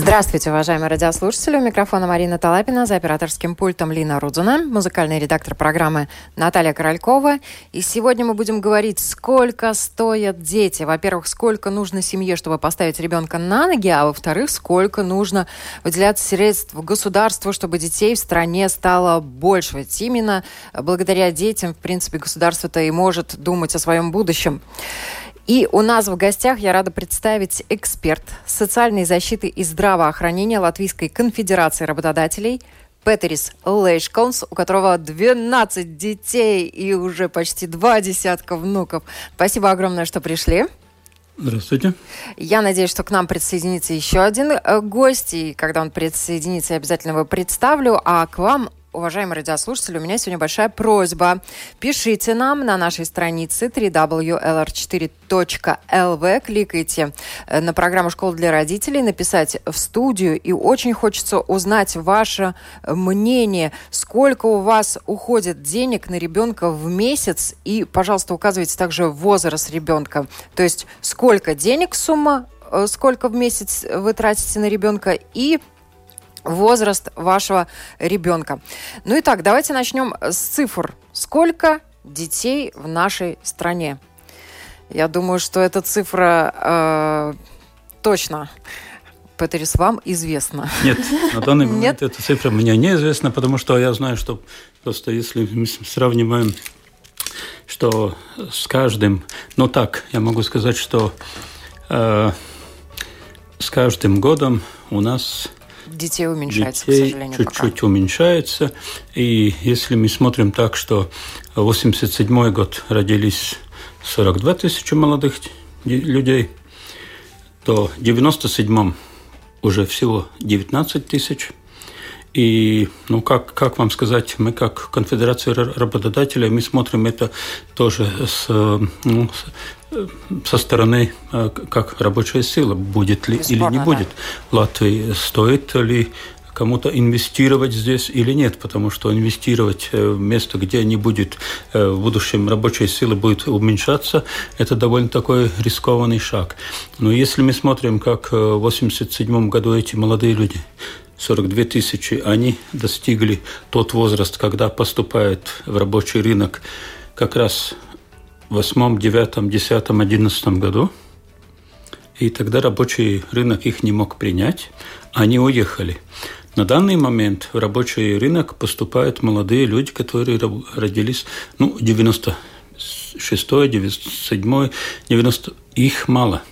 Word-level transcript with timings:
Здравствуйте, 0.00 0.50
уважаемые 0.50 0.88
радиослушатели. 0.90 1.56
У 1.56 1.60
микрофона 1.60 2.06
Марина 2.06 2.38
Талапина, 2.38 2.86
за 2.86 2.94
операторским 2.94 3.56
пультом 3.56 3.90
Лина 3.90 4.20
Рудзуна, 4.20 4.58
музыкальный 4.58 5.18
редактор 5.18 5.56
программы 5.56 6.08
Наталья 6.36 6.72
Королькова. 6.72 7.38
И 7.72 7.80
сегодня 7.80 8.24
мы 8.24 8.34
будем 8.34 8.60
говорить, 8.60 9.00
сколько 9.00 9.74
стоят 9.74 10.40
дети. 10.40 10.84
Во-первых, 10.84 11.26
сколько 11.26 11.70
нужно 11.70 12.00
семье, 12.00 12.36
чтобы 12.36 12.58
поставить 12.58 13.00
ребенка 13.00 13.38
на 13.38 13.66
ноги, 13.66 13.88
а 13.88 14.04
во-вторых, 14.04 14.50
сколько 14.50 15.02
нужно 15.02 15.48
выделять 15.82 16.20
средств 16.20 16.74
государству, 16.74 17.52
чтобы 17.52 17.78
детей 17.78 18.14
в 18.14 18.18
стране 18.18 18.68
стало 18.68 19.18
больше. 19.18 19.78
Ведь 19.78 20.00
именно 20.00 20.44
благодаря 20.72 21.32
детям, 21.32 21.74
в 21.74 21.76
принципе, 21.76 22.18
государство-то 22.18 22.80
и 22.80 22.92
может 22.92 23.34
думать 23.36 23.74
о 23.74 23.80
своем 23.80 24.12
будущем. 24.12 24.60
И 25.48 25.66
у 25.72 25.80
нас 25.80 26.08
в 26.08 26.16
гостях 26.16 26.58
я 26.58 26.74
рада 26.74 26.90
представить 26.90 27.64
эксперт 27.70 28.22
социальной 28.44 29.06
защиты 29.06 29.48
и 29.48 29.64
здравоохранения 29.64 30.58
Латвийской 30.58 31.08
конфедерации 31.08 31.86
работодателей 31.86 32.60
Петерис 33.02 33.52
Лейшконс, 33.64 34.44
у 34.50 34.54
которого 34.54 34.98
12 34.98 35.96
детей 35.96 36.66
и 36.66 36.92
уже 36.92 37.30
почти 37.30 37.66
два 37.66 38.02
десятка 38.02 38.56
внуков. 38.56 39.04
Спасибо 39.36 39.70
огромное, 39.70 40.04
что 40.04 40.20
пришли. 40.20 40.66
Здравствуйте. 41.38 41.94
Я 42.36 42.60
надеюсь, 42.60 42.90
что 42.90 43.02
к 43.02 43.10
нам 43.10 43.26
присоединится 43.26 43.94
еще 43.94 44.20
один 44.20 44.50
э, 44.52 44.80
гость, 44.82 45.32
и 45.32 45.54
когда 45.54 45.80
он 45.80 45.90
присоединится, 45.90 46.74
я 46.74 46.76
обязательно 46.76 47.12
его 47.12 47.24
представлю. 47.24 47.98
А 48.04 48.26
к 48.26 48.36
вам 48.36 48.68
уважаемые 48.92 49.36
радиослушатели, 49.36 49.98
у 49.98 50.00
меня 50.00 50.18
сегодня 50.18 50.38
большая 50.38 50.68
просьба. 50.68 51.40
Пишите 51.78 52.34
нам 52.34 52.64
на 52.64 52.76
нашей 52.76 53.04
странице 53.04 53.66
www.lr4.lv, 53.66 56.40
кликайте 56.44 57.12
э, 57.46 57.60
на 57.60 57.72
программу 57.72 58.10
«Школа 58.10 58.34
для 58.34 58.50
родителей», 58.50 59.02
написать 59.02 59.58
в 59.66 59.76
студию, 59.76 60.40
и 60.40 60.50
очень 60.52 60.94
хочется 60.94 61.38
узнать 61.40 61.96
ваше 61.96 62.54
мнение, 62.86 63.72
сколько 63.90 64.46
у 64.46 64.60
вас 64.60 64.98
уходит 65.06 65.62
денег 65.62 66.08
на 66.08 66.18
ребенка 66.18 66.70
в 66.70 66.86
месяц, 66.86 67.54
и, 67.64 67.84
пожалуйста, 67.84 68.34
указывайте 68.34 68.76
также 68.76 69.08
возраст 69.08 69.70
ребенка, 69.70 70.26
то 70.54 70.62
есть 70.62 70.86
сколько 71.00 71.54
денег 71.54 71.94
сумма 71.94 72.46
э, 72.70 72.86
сколько 72.88 73.28
в 73.28 73.34
месяц 73.34 73.84
вы 73.94 74.14
тратите 74.14 74.60
на 74.60 74.68
ребенка? 74.68 75.18
И 75.34 75.58
возраст 76.48 77.10
вашего 77.14 77.66
ребенка. 77.98 78.60
Ну 79.04 79.16
и 79.16 79.20
так, 79.20 79.42
давайте 79.42 79.72
начнем 79.72 80.14
с 80.20 80.36
цифр. 80.36 80.94
Сколько 81.12 81.80
детей 82.04 82.72
в 82.74 82.88
нашей 82.88 83.38
стране? 83.42 83.98
Я 84.90 85.08
думаю, 85.08 85.38
что 85.38 85.60
эта 85.60 85.82
цифра 85.82 86.54
э, 86.56 87.32
точно 88.02 88.50
Петерис, 89.36 89.76
вам 89.76 90.00
известно? 90.04 90.68
Нет, 90.82 90.98
на 91.32 91.40
данный 91.40 91.66
момент 91.70 92.00
Нет? 92.00 92.10
эта 92.10 92.20
цифра 92.20 92.50
мне 92.50 92.76
неизвестна, 92.76 93.30
потому 93.30 93.56
что 93.56 93.78
я 93.78 93.92
знаю, 93.92 94.16
что 94.16 94.42
просто 94.82 95.12
если 95.12 95.46
мы 95.46 95.66
сравниваем, 95.66 96.54
что 97.66 98.16
с 98.50 98.66
каждым, 98.66 99.22
ну 99.56 99.68
так, 99.68 100.04
я 100.12 100.20
могу 100.20 100.42
сказать, 100.42 100.76
что 100.76 101.12
э, 101.88 102.32
с 103.58 103.70
каждым 103.70 104.20
годом 104.20 104.62
у 104.90 105.00
нас 105.00 105.48
детей 105.92 106.28
уменьшается, 106.28 106.86
детей 106.86 107.02
к 107.02 107.04
сожалению, 107.06 107.36
чуть-чуть 107.38 107.74
пока. 107.74 107.86
уменьшается. 107.86 108.72
И 109.14 109.54
если 109.62 109.94
мы 109.94 110.08
смотрим 110.08 110.52
так, 110.52 110.76
что 110.76 111.10
87 111.54 112.50
год 112.50 112.84
родились 112.88 113.56
42 114.04 114.54
тысячи 114.54 114.94
молодых 114.94 115.34
людей, 115.84 116.50
то 117.64 117.90
в 117.96 118.02
97 118.02 118.92
уже 119.62 119.86
всего 119.86 120.28
19 120.40 121.06
тысяч. 121.06 121.50
И, 122.34 122.88
ну, 123.08 123.22
как, 123.22 123.54
как 123.54 123.78
вам 123.78 123.90
сказать, 123.90 124.38
мы 124.38 124.52
как 124.52 124.90
конфедерация 124.90 125.54
работодателей, 125.54 126.50
мы 126.50 126.60
смотрим 126.60 127.06
это 127.06 127.30
тоже 127.74 128.08
с, 128.26 128.46
ну, 128.48 129.30
со 130.44 130.58
стороны, 130.58 131.12
э, 131.32 131.50
как 131.70 132.00
рабочая 132.00 132.42
сила, 132.42 132.74
будет 132.74 133.28
ли 133.28 133.38
Бесспорно, 133.38 133.64
или 133.64 133.78
не 133.78 133.84
будет 133.84 134.08
да. 134.52 134.58
Латвии, 134.58 135.12
стоит 135.12 135.74
ли 135.74 136.12
кому-то 136.52 136.88
инвестировать 136.88 137.72
здесь 137.72 138.10
или 138.10 138.32
нет, 138.32 138.58
потому 138.58 138.90
что 138.90 139.12
инвестировать 139.12 139.90
э, 139.92 140.08
в 140.10 140.20
место, 140.20 140.58
где 140.58 140.84
не 140.84 140.96
будет 140.96 141.38
э, 141.72 141.88
в 141.88 142.00
будущем 142.00 142.48
рабочей 142.48 142.86
силы 142.86 143.14
будет 143.14 143.46
уменьшаться, 143.48 144.24
это 144.58 144.74
довольно 144.74 145.08
такой 145.08 145.50
рискованный 145.58 146.18
шаг. 146.18 146.56
Но 146.98 147.12
если 147.12 147.42
мы 147.42 147.52
смотрим, 147.52 147.98
как 148.00 148.32
в 148.32 148.56
1987 148.56 149.48
году 149.48 149.74
эти 149.74 149.96
молодые 149.96 150.34
люди 150.34 150.60
42 151.16 151.64
тысячи, 151.64 152.20
они 152.24 152.58
достигли 152.72 153.40
тот 153.70 153.92
возраст, 153.94 154.36
когда 154.36 154.68
поступают 154.68 155.62
в 155.64 155.76
рабочий 155.76 156.20
рынок 156.20 156.60
как 157.14 157.34
раз 157.36 157.74
восьмом, 158.48 158.98
девятом, 158.98 159.50
десятом, 159.50 160.00
одиннадцатом 160.00 160.60
году. 160.60 160.90
И 162.18 162.30
тогда 162.30 162.60
рабочий 162.60 163.22
рынок 163.30 163.66
их 163.66 163.82
не 163.82 163.92
мог 163.92 164.16
принять. 164.16 164.70
Они 165.12 165.38
уехали. 165.38 165.98
На 166.56 166.64
данный 166.64 166.96
момент 166.96 167.50
в 167.52 167.58
рабочий 167.58 168.18
рынок 168.18 168.56
поступают 168.56 169.22
молодые 169.22 169.66
люди, 169.66 169.92
которые 169.92 170.40
родились, 170.74 171.24
ну, 171.58 171.76
96 171.80 173.48
97 173.48 174.70
90 175.08 175.52
их 175.76 176.08
мало. 176.08 176.42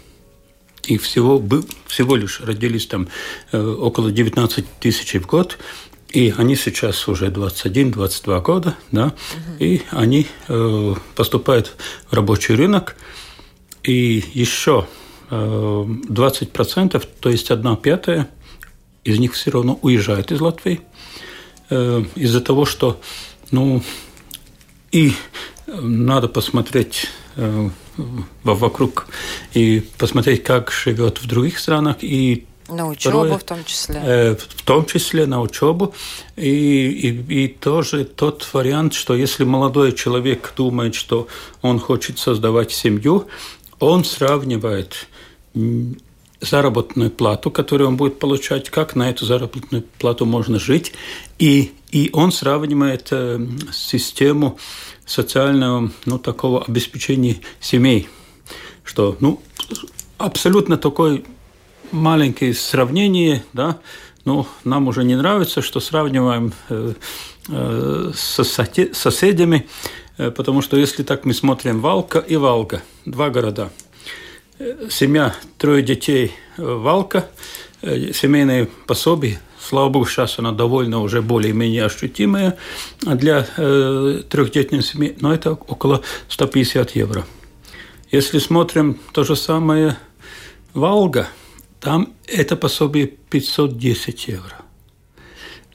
Их 0.84 1.02
всего, 1.02 1.42
всего 1.88 2.14
лишь 2.14 2.40
родились 2.40 2.86
там 2.86 3.08
э, 3.50 3.60
около 3.60 4.12
19 4.12 4.64
тысяч 4.78 5.14
в 5.14 5.26
год. 5.26 5.58
И 6.10 6.32
они 6.36 6.56
сейчас 6.56 7.08
уже 7.08 7.28
21-22 7.28 8.42
года, 8.42 8.76
да, 8.92 9.06
угу. 9.06 9.56
и 9.58 9.82
они 9.90 10.26
э, 10.48 10.94
поступают 11.14 11.76
в 12.08 12.12
рабочий 12.12 12.54
рынок, 12.54 12.96
и 13.82 14.24
еще 14.32 14.86
э, 15.30 15.34
20%, 15.34 17.06
то 17.20 17.28
есть 17.28 17.50
одна 17.50 17.76
пятая, 17.76 18.28
из 19.04 19.18
них 19.18 19.34
все 19.34 19.50
равно 19.50 19.78
уезжает 19.82 20.32
из 20.32 20.40
Латвии 20.40 20.80
э, 21.70 22.04
из-за 22.14 22.40
того, 22.40 22.64
что, 22.66 23.00
ну, 23.50 23.82
и 24.92 25.12
надо 25.66 26.28
посмотреть 26.28 27.08
э, 27.36 27.70
вокруг 28.44 29.06
и 29.54 29.82
посмотреть, 29.98 30.42
как 30.42 30.70
живет 30.70 31.20
в 31.20 31.26
других 31.26 31.58
странах, 31.58 31.96
и 32.02 32.46
на 32.69 32.88
учебу 32.88 33.19
Второе, 33.19 33.38
в 33.38 33.44
том 33.44 33.65
числе. 33.65 34.00
Э, 34.04 34.37
в 34.37 34.62
том 34.62 34.84
числе 34.87 35.27
на 35.27 35.41
учебу. 35.41 35.94
И, 36.37 36.88
и, 36.88 37.44
и 37.44 37.49
тоже 37.49 38.04
тот 38.04 38.49
вариант, 38.53 38.94
что 38.94 39.15
если 39.15 39.44
молодой 39.44 39.93
человек 39.93 40.53
думает, 40.56 40.94
что 40.94 41.28
он 41.62 41.78
хочет 41.78 42.19
создавать 42.19 42.72
семью, 42.72 43.27
он 43.78 44.04
сравнивает 44.04 45.06
заработную 46.41 47.10
плату, 47.10 47.51
которую 47.51 47.89
он 47.89 47.97
будет 47.97 48.18
получать, 48.18 48.69
как 48.71 48.95
на 48.95 49.10
эту 49.10 49.24
заработную 49.24 49.84
плату 49.98 50.27
можно 50.27 50.59
жить, 50.59 50.92
и, 51.39 51.72
и 51.91 52.10
он 52.12 52.33
сравнивает 52.33 53.09
э, 53.10 53.41
систему 53.72 54.59
социального, 55.07 55.91
ну, 56.04 56.19
такого 56.19 56.65
обеспечения 56.65 57.36
семей, 57.60 58.09
что, 58.84 59.16
ну, 59.21 59.41
абсолютно 60.19 60.77
такой 60.77 61.24
маленькое 61.92 62.54
сравнение, 62.54 63.44
да, 63.53 63.78
ну, 64.27 64.47
нам 64.65 64.88
уже 64.88 65.04
не 65.04 65.15
нравится, 65.15 65.62
что 65.62 65.78
сравниваем 65.78 66.53
э, 66.68 66.94
э, 67.48 68.10
с 68.12 68.42
соседями, 68.92 69.68
э, 70.18 70.33
потому 70.33 70.62
что 70.62 70.77
если 70.77 71.04
так 71.04 71.24
мы 71.24 71.33
смотрим 71.33 71.80
Валка 71.80 72.18
и 72.18 72.36
Валга, 72.36 72.83
два 73.04 73.30
города. 73.30 73.71
Семья, 74.91 75.34
трое 75.59 75.83
детей, 75.83 76.33
Валка, 76.56 77.28
семейные 77.83 78.68
пособия, 78.86 79.38
слава 79.60 79.91
богу, 79.91 80.06
сейчас 80.06 80.38
она 80.38 80.50
довольно 80.50 81.03
уже 81.03 81.21
более-менее 81.21 81.84
ощутимая 81.84 82.56
для 83.03 83.42
трехдетной 83.42 84.83
семьи, 84.83 85.15
но 85.21 85.34
это 85.34 85.53
около 85.53 86.00
150 86.30 86.97
евро. 86.97 87.27
Если 88.10 88.38
смотрим 88.38 88.98
то 89.12 89.24
же 89.24 89.36
самое 89.36 89.98
Волга– 90.72 91.28
там 91.80 92.14
это 92.26 92.56
пособие 92.56 93.06
510 93.06 94.28
евро. 94.28 94.66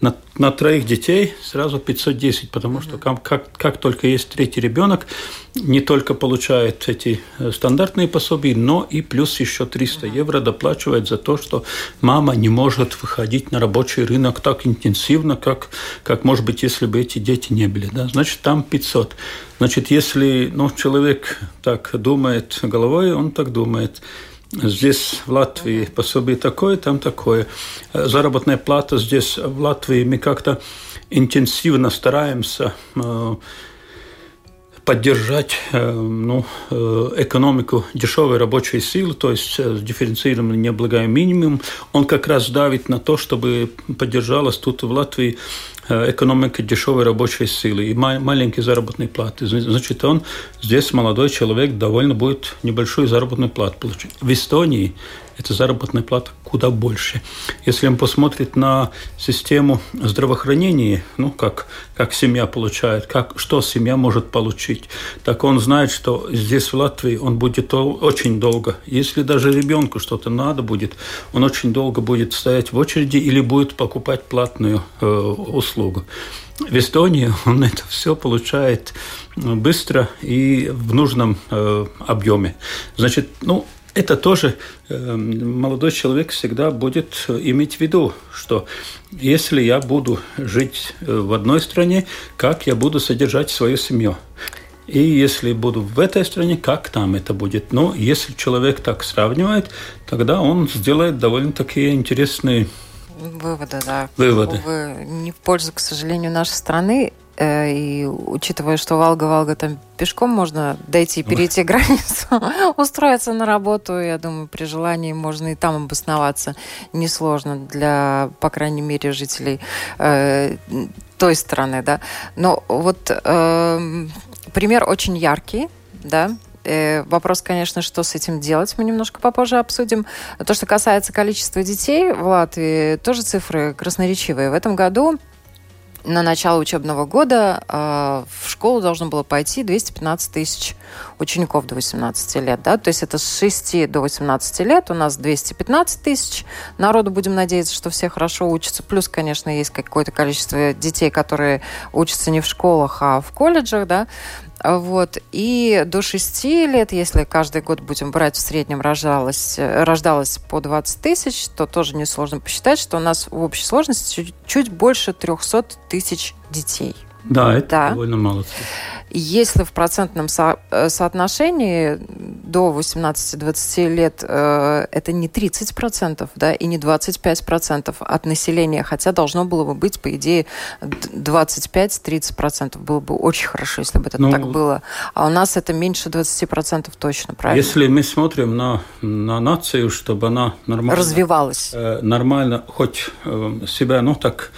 на, 0.01 0.15
на 0.37 0.51
троих 0.51 0.85
детей 0.85 1.33
сразу 1.43 1.77
510, 1.77 2.49
потому 2.49 2.81
что 2.81 2.97
как, 2.97 3.21
как, 3.21 3.53
как 3.53 3.77
только 3.77 4.07
есть 4.07 4.29
третий 4.29 4.59
ребенок, 4.59 5.05
не 5.53 5.79
только 5.79 6.15
получает 6.15 6.89
эти 6.89 7.21
э, 7.37 7.51
стандартные 7.51 8.07
пособия, 8.07 8.55
но 8.55 8.87
и 8.89 9.01
плюс 9.01 9.39
еще 9.39 9.67
300 9.67 10.07
mm-hmm. 10.07 10.15
евро 10.15 10.39
доплачивает 10.39 11.07
за 11.07 11.17
то, 11.17 11.37
что 11.37 11.63
мама 12.01 12.35
не 12.35 12.49
может 12.49 12.99
выходить 13.01 13.51
на 13.51 13.59
рабочий 13.59 14.03
рынок 14.03 14.39
так 14.39 14.65
интенсивно, 14.65 15.35
как, 15.35 15.69
как 16.03 16.23
может 16.23 16.45
быть, 16.45 16.63
если 16.63 16.87
бы 16.87 16.99
эти 16.99 17.19
дети 17.19 17.53
не 17.53 17.67
были. 17.67 17.87
Да? 17.91 18.07
Значит, 18.07 18.39
там 18.41 18.63
500. 18.63 19.15
Значит, 19.59 19.91
если 19.91 20.51
ну, 20.51 20.71
человек 20.71 21.39
так 21.61 21.91
думает 21.93 22.57
головой, 22.63 23.13
он 23.13 23.31
так 23.31 23.51
думает. 23.51 24.01
Здесь 24.53 25.21
в 25.25 25.31
Латвии 25.31 25.85
пособие 25.85 26.35
такое, 26.35 26.75
там 26.75 26.99
такое. 26.99 27.47
Заработная 27.93 28.57
плата 28.57 28.97
здесь 28.97 29.37
в 29.37 29.61
Латвии 29.61 30.03
мы 30.03 30.17
как-то 30.17 30.61
интенсивно 31.09 31.89
стараемся 31.89 32.73
э, 32.95 33.35
поддержать 34.83 35.55
э, 35.71 35.91
ну, 35.91 36.45
э, 36.69 37.09
экономику 37.17 37.85
дешевой 37.93 38.37
рабочей 38.39 38.81
силы, 38.81 39.13
то 39.13 39.31
есть 39.31 39.55
дифференцированный 39.57 40.57
необлагаемый 40.57 41.25
минимум, 41.25 41.61
он 41.93 42.03
как 42.03 42.27
раз 42.27 42.49
давит 42.49 42.89
на 42.89 42.99
то, 42.99 43.15
чтобы 43.15 43.71
поддержалась 43.97 44.57
тут 44.57 44.83
в 44.83 44.91
Латвии 44.91 45.37
Э, 45.91 46.09
экономика 46.09 46.63
дешевой 46.63 47.03
рабочей 47.03 47.47
силы 47.47 47.83
и 47.87 47.93
маленькие 47.93 48.63
заработные 48.63 49.09
платы. 49.09 49.45
Значит, 49.45 50.05
он 50.05 50.23
здесь, 50.61 50.93
молодой 50.93 51.29
человек, 51.29 51.77
довольно 51.77 52.13
будет 52.13 52.55
небольшую 52.63 53.09
заработную 53.09 53.49
плату 53.49 53.75
получить. 53.77 54.11
В 54.21 54.31
Эстонии 54.31 54.95
эта 55.41 55.53
заработная 55.53 56.03
плата 56.03 56.31
куда 56.43 56.69
больше. 56.69 57.21
Если 57.65 57.87
он 57.87 57.97
посмотрит 57.97 58.55
на 58.55 58.91
систему 59.17 59.81
здравоохранения, 59.93 61.03
ну, 61.17 61.31
как, 61.31 61.67
как 61.95 62.13
семья 62.13 62.45
получает, 62.45 63.07
как, 63.07 63.33
что 63.39 63.61
семья 63.61 63.97
может 63.97 64.31
получить, 64.31 64.89
так 65.23 65.43
он 65.43 65.59
знает, 65.59 65.91
что 65.91 66.29
здесь, 66.31 66.71
в 66.71 66.75
Латвии, 66.75 67.17
он 67.17 67.37
будет 67.37 67.73
очень 67.73 68.39
долго. 68.39 68.77
Если 68.85 69.23
даже 69.23 69.51
ребенку 69.51 69.99
что-то 69.99 70.29
надо 70.29 70.61
будет, 70.61 70.93
он 71.33 71.43
очень 71.43 71.73
долго 71.73 72.01
будет 72.01 72.33
стоять 72.33 72.71
в 72.71 72.77
очереди 72.77 73.17
или 73.17 73.41
будет 73.41 73.73
покупать 73.75 74.23
платную 74.23 74.83
э, 75.01 75.05
услугу. 75.05 76.05
В 76.59 76.77
Эстонии 76.77 77.33
он 77.45 77.63
это 77.71 77.83
все 77.87 78.15
получает 78.15 78.93
быстро 79.35 80.09
и 80.21 80.69
в 80.71 80.93
нужном 80.93 81.37
э, 81.49 81.85
объеме. 81.99 82.55
Значит, 82.97 83.29
ну, 83.41 83.65
это 83.93 84.15
тоже 84.15 84.57
э, 84.89 85.15
молодой 85.15 85.91
человек 85.91 86.31
всегда 86.31 86.71
будет 86.71 87.25
иметь 87.27 87.75
в 87.75 87.81
виду, 87.81 88.13
что 88.33 88.65
если 89.11 89.61
я 89.61 89.79
буду 89.79 90.19
жить 90.37 90.93
э, 91.01 91.13
в 91.13 91.33
одной 91.33 91.59
стране, 91.61 92.05
как 92.37 92.67
я 92.67 92.75
буду 92.75 92.99
содержать 92.99 93.49
свою 93.49 93.77
семью. 93.77 94.17
И 94.87 94.99
если 94.99 95.53
буду 95.53 95.81
в 95.81 95.99
этой 95.99 96.25
стране, 96.25 96.57
как 96.57 96.89
там 96.89 97.15
это 97.15 97.33
будет. 97.33 97.71
Но 97.71 97.93
если 97.95 98.33
человек 98.33 98.81
так 98.81 99.03
сравнивает, 99.03 99.69
тогда 100.09 100.41
он 100.41 100.67
сделает 100.67 101.17
довольно 101.17 101.51
такие 101.51 101.93
интересные 101.93 102.67
Выводы, 103.21 103.79
да. 103.85 104.09
Выводы. 104.17 104.57
Увы, 104.57 105.05
не 105.05 105.31
в 105.31 105.35
пользу, 105.35 105.71
к 105.73 105.79
сожалению, 105.79 106.31
нашей 106.31 106.53
страны. 106.53 107.13
Э, 107.41 107.71
и 107.71 108.05
учитывая, 108.05 108.77
что 108.77 108.97
Волга-Волга 108.97 109.55
там 109.55 109.79
пешком 109.97 110.29
можно 110.29 110.77
дойти, 110.87 111.23
перейти 111.23 111.61
Ой. 111.61 111.65
границу, 111.65 112.27
устроиться 112.77 113.33
на 113.33 113.47
работу, 113.47 113.99
я 113.99 114.19
думаю, 114.19 114.47
при 114.47 114.65
желании 114.65 115.11
можно 115.11 115.53
и 115.53 115.55
там 115.55 115.85
обосноваться. 115.85 116.55
Несложно 116.93 117.55
для, 117.55 118.29
по 118.39 118.51
крайней 118.51 118.83
мере, 118.83 119.11
жителей 119.11 119.59
э, 119.97 120.57
той 121.17 121.35
страны, 121.35 121.81
да. 121.81 121.99
Но 122.35 122.63
вот 122.67 123.09
э, 123.09 124.07
пример 124.53 124.87
очень 124.87 125.17
яркий, 125.17 125.67
да, 126.03 126.37
э, 126.63 127.01
Вопрос, 127.07 127.41
конечно, 127.41 127.81
что 127.81 128.03
с 128.03 128.13
этим 128.13 128.39
делать, 128.39 128.75
мы 128.77 128.83
немножко 128.83 129.19
попозже 129.19 129.57
обсудим. 129.57 130.05
То, 130.45 130.53
что 130.53 130.67
касается 130.67 131.11
количества 131.11 131.63
детей 131.63 132.13
в 132.13 132.23
Латвии, 132.23 132.97
тоже 132.97 133.23
цифры 133.23 133.73
красноречивые. 133.73 134.51
В 134.51 134.53
этом 134.53 134.75
году 134.75 135.17
на 136.03 136.23
начало 136.23 136.59
учебного 136.59 137.05
года 137.05 137.63
э, 137.67 138.23
в 138.41 138.49
школу 138.49 138.81
должно 138.81 139.07
было 139.07 139.23
пойти 139.23 139.63
215 139.63 140.31
тысяч 140.31 140.75
учеников 141.19 141.65
до 141.65 141.75
18 141.75 142.35
лет. 142.43 142.61
Да? 142.63 142.77
То 142.77 142.87
есть 142.89 143.03
это 143.03 143.17
с 143.17 143.39
6 143.39 143.89
до 143.89 144.01
18 144.01 144.59
лет 144.61 144.89
у 144.89 144.93
нас 144.93 145.17
215 145.17 146.01
тысяч. 146.01 146.45
Народу 146.77 147.11
будем 147.11 147.35
надеяться, 147.35 147.73
что 147.73 147.89
все 147.89 148.09
хорошо 148.09 148.49
учатся. 148.49 148.83
Плюс, 148.83 149.07
конечно, 149.07 149.49
есть 149.49 149.71
какое-то 149.71 150.11
количество 150.11 150.73
детей, 150.73 151.09
которые 151.09 151.61
учатся 151.93 152.31
не 152.31 152.41
в 152.41 152.45
школах, 152.45 152.97
а 153.01 153.21
в 153.21 153.31
колледжах. 153.31 153.87
Да? 153.87 154.07
Вот. 154.63 155.17
И 155.31 155.83
до 155.85 156.01
6 156.01 156.43
лет, 156.43 156.91
если 156.91 157.23
каждый 157.23 157.61
год 157.61 157.79
будем 157.79 158.11
брать, 158.11 158.35
в 158.35 158.39
среднем 158.39 158.81
рождалось, 158.81 159.55
рождалось 159.57 160.37
по 160.37 160.59
20 160.61 161.01
тысяч, 161.01 161.47
то 161.49 161.65
тоже 161.65 161.95
несложно 161.95 162.39
посчитать, 162.39 162.79
что 162.79 162.97
у 162.97 162.99
нас 162.99 163.27
в 163.29 163.41
общей 163.41 163.65
сложности 163.65 164.13
чуть, 164.13 164.35
чуть 164.45 164.69
больше 164.69 165.13
300 165.13 165.63
тысяч 165.89 166.35
детей. 166.49 166.95
Да, 167.25 167.53
это 167.53 167.69
да. 167.69 167.89
довольно 167.89 168.17
мало. 168.17 168.43
Если 169.13 169.63
в 169.63 169.73
процентном 169.73 170.29
со 170.29 170.59
э, 170.69 170.89
соотношении 170.89 171.99
до 171.99 172.73
18-20 172.77 173.93
лет 173.93 174.23
э, 174.25 174.87
это 174.89 175.11
не 175.11 175.27
30%, 175.27 176.29
да, 176.35 176.53
и 176.53 176.65
не 176.65 176.77
25% 176.77 177.93
от 177.99 178.25
населения, 178.25 178.83
хотя 178.83 179.11
должно 179.11 179.43
было 179.43 179.65
бы 179.65 179.73
быть, 179.73 179.99
по 179.99 180.15
идее, 180.15 180.45
25-30%. 180.81 182.77
Было 182.77 183.01
бы 183.01 183.15
очень 183.15 183.47
хорошо, 183.47 183.81
если 183.81 183.99
бы 183.99 184.07
это 184.07 184.21
ну, 184.21 184.31
так 184.31 184.47
было. 184.47 184.81
А 185.13 185.27
у 185.27 185.29
нас 185.29 185.57
это 185.57 185.73
меньше 185.73 186.07
20% 186.07 186.89
точно, 186.97 187.33
правильно? 187.33 187.61
Если 187.61 187.87
мы 187.87 188.03
смотрим 188.03 188.55
на, 188.55 188.81
на 189.01 189.41
нацию, 189.41 189.89
чтобы 189.89 190.27
она 190.27 190.55
нормально... 190.67 190.95
Развивалась. 190.95 191.71
Э, 191.73 191.99
нормально, 192.01 192.63
хоть 192.67 193.09
э, 193.25 193.59
себя, 193.67 194.01
ну, 194.01 194.15
так 194.15 194.51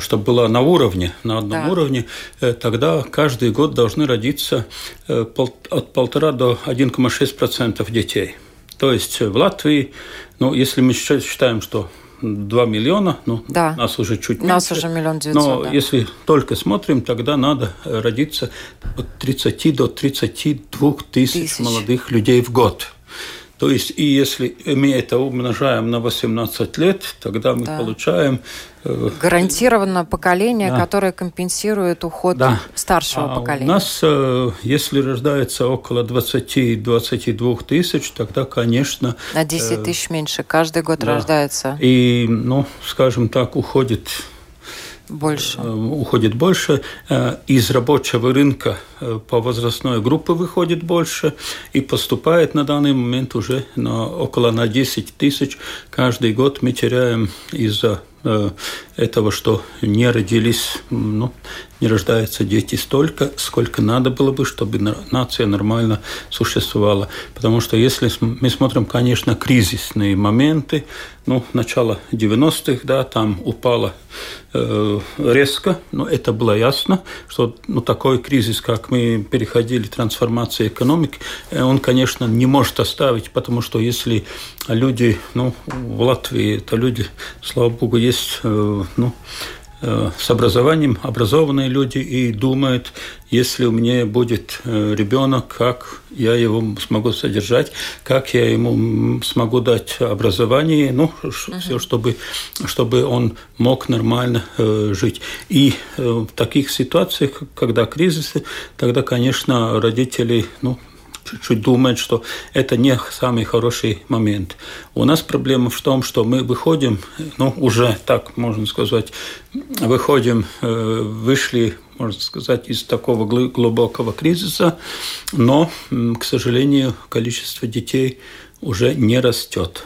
чтобы 0.00 0.24
было 0.24 0.48
на 0.48 0.60
уровне, 0.60 1.14
на 1.22 1.38
одном 1.38 1.64
да. 1.64 1.72
уровне, 1.72 2.06
э, 2.40 2.52
тогда 2.52 3.02
каждый 3.02 3.50
год 3.50 3.74
должны 3.74 4.06
родиться 4.06 4.66
э, 5.08 5.24
от 5.70 5.92
полтора 5.92 6.32
до 6.32 6.58
1,6% 6.66 7.90
детей. 7.90 8.36
То 8.78 8.92
есть 8.92 9.20
в 9.20 9.36
Латвии, 9.36 9.92
ну, 10.38 10.52
если 10.52 10.80
мы 10.80 10.92
считаем, 10.92 11.62
что 11.62 11.88
2 12.20 12.66
миллиона, 12.66 13.18
ну, 13.26 13.44
да. 13.48 13.74
нас 13.76 13.98
уже 13.98 14.16
чуть 14.16 14.38
меньше. 14.38 14.46
Нас 14.46 14.72
уже 14.72 14.88
миллион 14.88 15.18
девятьсот, 15.18 15.44
Но 15.44 15.62
да. 15.64 15.70
если 15.70 16.06
только 16.26 16.56
смотрим, 16.56 17.02
тогда 17.02 17.36
надо 17.36 17.72
родиться 17.84 18.50
от 18.96 19.06
30 19.18 19.76
до 19.76 19.88
32 19.88 20.94
тысяч, 21.10 21.32
тысяч 21.32 21.58
молодых 21.60 22.10
людей 22.10 22.40
в 22.42 22.50
год. 22.50 22.93
То 23.58 23.70
есть, 23.70 23.92
и 23.96 24.04
если 24.04 24.56
мы 24.66 24.92
это 24.92 25.18
умножаем 25.18 25.90
на 25.90 26.00
18 26.00 26.76
лет, 26.78 27.16
тогда 27.20 27.54
мы 27.54 27.64
да. 27.64 27.78
получаем... 27.78 28.40
Э, 28.82 29.10
Гарантированно 29.20 30.04
поколение, 30.04 30.70
да. 30.70 30.80
которое 30.80 31.12
компенсирует 31.12 32.04
уход 32.04 32.36
да. 32.36 32.60
старшего 32.74 33.32
а 33.32 33.36
поколения. 33.36 33.70
У 33.70 33.74
нас, 33.74 34.00
э, 34.02 34.50
если 34.64 35.00
рождается 35.00 35.68
около 35.68 36.02
20-22 36.02 37.64
тысяч, 37.64 38.10
тогда, 38.10 38.44
конечно... 38.44 39.14
На 39.34 39.44
10 39.44 39.70
э, 39.70 39.82
тысяч 39.84 40.10
меньше 40.10 40.42
каждый 40.42 40.82
год 40.82 40.98
да. 40.98 41.14
рождается. 41.14 41.78
И, 41.80 42.26
ну, 42.28 42.66
скажем 42.84 43.28
так, 43.28 43.54
уходит 43.54 44.08
больше. 45.14 45.58
Э, 45.58 45.70
уходит 45.70 46.34
больше. 46.34 46.82
Э, 47.08 47.36
из 47.46 47.70
рабочего 47.70 48.32
рынка 48.32 48.78
э, 49.00 49.20
по 49.26 49.40
возрастной 49.40 50.00
группе 50.00 50.32
выходит 50.32 50.82
больше 50.82 51.34
и 51.72 51.80
поступает 51.80 52.54
на 52.54 52.64
данный 52.64 52.92
момент 52.92 53.34
уже 53.34 53.64
на 53.76 54.06
около 54.06 54.50
на 54.50 54.68
10 54.68 55.14
тысяч. 55.16 55.58
Каждый 55.90 56.32
год 56.32 56.62
мы 56.62 56.72
теряем 56.72 57.30
из-за 57.52 58.02
этого, 58.96 59.30
что 59.30 59.62
не 59.82 60.10
родились, 60.10 60.78
ну, 60.90 61.32
не 61.80 61.88
рождаются 61.88 62.44
дети 62.44 62.76
столько, 62.76 63.30
сколько 63.36 63.82
надо 63.82 64.10
было 64.10 64.32
бы, 64.32 64.44
чтобы 64.44 64.78
нация 65.10 65.46
нормально 65.46 66.00
существовала. 66.30 67.08
Потому 67.34 67.60
что 67.60 67.76
если 67.76 68.10
мы 68.20 68.48
смотрим, 68.48 68.86
конечно, 68.86 69.34
кризисные 69.34 70.16
моменты, 70.16 70.84
ну, 71.26 71.44
начало 71.52 71.98
90-х, 72.12 72.80
да, 72.84 73.02
там 73.04 73.40
упало 73.44 73.94
э, 74.52 75.00
резко, 75.18 75.78
но 75.90 76.06
это 76.06 76.32
было 76.32 76.56
ясно, 76.56 77.02
что 77.28 77.56
ну, 77.66 77.80
такой 77.80 78.18
кризис, 78.18 78.60
как 78.60 78.90
мы 78.90 79.26
переходили, 79.30 79.86
трансформация 79.86 80.68
экономики, 80.68 81.18
э, 81.50 81.62
он, 81.62 81.78
конечно, 81.78 82.26
не 82.26 82.46
может 82.46 82.78
оставить, 82.78 83.30
потому 83.30 83.62
что 83.62 83.80
если 83.80 84.24
люди, 84.68 85.18
ну, 85.34 85.54
в 85.66 86.02
Латвии 86.02 86.58
это 86.58 86.76
люди, 86.76 87.06
слава 87.42 87.70
богу, 87.70 87.96
есть, 87.96 88.13
э, 88.42 88.82
ну, 88.96 89.12
э, 89.82 90.10
с 90.18 90.30
образованием, 90.30 90.98
образованные 91.02 91.68
люди 91.68 91.98
и 91.98 92.32
думают, 92.32 92.92
если 93.30 93.64
у 93.64 93.72
меня 93.72 94.06
будет 94.06 94.60
э, 94.64 94.94
ребенок, 94.96 95.48
как 95.48 96.02
я 96.10 96.34
его 96.34 96.62
смогу 96.80 97.12
содержать, 97.12 97.72
как 98.02 98.34
я 98.34 98.50
ему 98.50 99.22
смогу 99.22 99.60
дать 99.60 99.96
образование, 100.00 100.92
ну, 100.92 101.12
uh-huh. 101.22 101.60
все, 101.60 101.78
чтобы, 101.78 102.16
чтобы 102.64 103.04
он 103.04 103.36
мог 103.58 103.88
нормально 103.88 104.44
э, 104.58 104.92
жить. 104.94 105.20
И 105.48 105.74
э, 105.96 106.02
в 106.02 106.28
таких 106.34 106.70
ситуациях, 106.70 107.42
когда 107.54 107.86
кризисы, 107.86 108.44
тогда, 108.76 109.02
конечно, 109.02 109.80
родители, 109.80 110.46
ну, 110.62 110.78
чуть-чуть 111.34 111.62
думает, 111.62 111.98
что 111.98 112.22
это 112.52 112.76
не 112.76 112.98
самый 113.10 113.44
хороший 113.44 114.02
момент. 114.08 114.56
У 114.94 115.04
нас 115.04 115.22
проблема 115.22 115.70
в 115.70 115.80
том, 115.80 116.02
что 116.02 116.24
мы 116.24 116.42
выходим, 116.42 117.00
ну, 117.38 117.52
уже 117.56 117.98
так 118.06 118.36
можно 118.36 118.66
сказать, 118.66 119.12
выходим, 119.52 120.46
э, 120.60 121.00
вышли, 121.02 121.76
можно 121.98 122.20
сказать, 122.20 122.68
из 122.68 122.82
такого 122.84 123.26
глубокого 123.26 124.12
кризиса, 124.12 124.78
но, 125.32 125.70
к 125.90 126.24
сожалению, 126.24 126.94
количество 127.08 127.68
детей 127.68 128.18
уже 128.60 128.94
не 128.94 129.20
растет. 129.20 129.84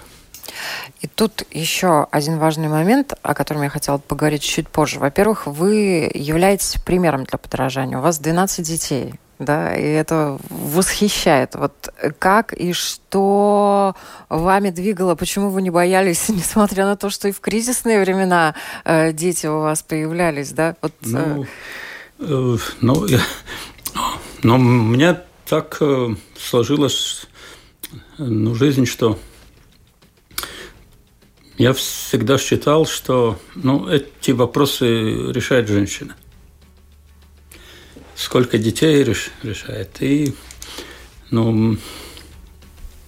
И 1.00 1.06
тут 1.06 1.44
еще 1.50 2.06
один 2.10 2.38
важный 2.38 2.68
момент, 2.68 3.14
о 3.22 3.34
котором 3.34 3.62
я 3.62 3.68
хотела 3.68 3.98
поговорить 3.98 4.42
чуть 4.42 4.68
позже. 4.68 4.98
Во-первых, 4.98 5.46
вы 5.46 6.10
являетесь 6.14 6.76
примером 6.84 7.24
для 7.24 7.38
подражания. 7.38 7.98
У 7.98 8.00
вас 8.00 8.18
12 8.18 8.66
детей 8.66 9.14
да, 9.38 9.76
и 9.76 9.84
это 9.84 10.38
восхищает. 10.50 11.54
Вот 11.54 11.92
как 12.18 12.52
и 12.52 12.72
что 12.72 13.94
вами 14.28 14.70
двигало, 14.70 15.14
почему 15.14 15.50
вы 15.50 15.62
не 15.62 15.70
боялись, 15.70 16.28
несмотря 16.28 16.84
на 16.86 16.96
то, 16.96 17.10
что 17.10 17.28
и 17.28 17.32
в 17.32 17.40
кризисные 17.40 18.00
времена 18.00 18.54
э, 18.84 19.12
дети 19.12 19.46
у 19.46 19.60
вас 19.60 19.82
появлялись, 19.82 20.52
да? 20.52 20.76
Вот, 20.82 20.92
э... 21.04 21.44
Ну, 22.18 23.06
э, 23.06 23.18
ну, 24.42 24.54
у 24.54 24.58
меня 24.58 25.22
так 25.46 25.78
э, 25.80 26.14
сложилась 26.36 27.26
ну, 28.18 28.54
жизнь, 28.54 28.86
что 28.86 29.18
я 31.56 31.72
всегда 31.72 32.38
считал, 32.38 32.86
что 32.86 33.38
ну, 33.54 33.88
эти 33.88 34.32
вопросы 34.32 34.86
решает 35.32 35.68
женщина 35.68 36.16
сколько 38.18 38.58
детей 38.58 39.04
решает. 39.42 40.02
И, 40.02 40.34
ну, 41.30 41.78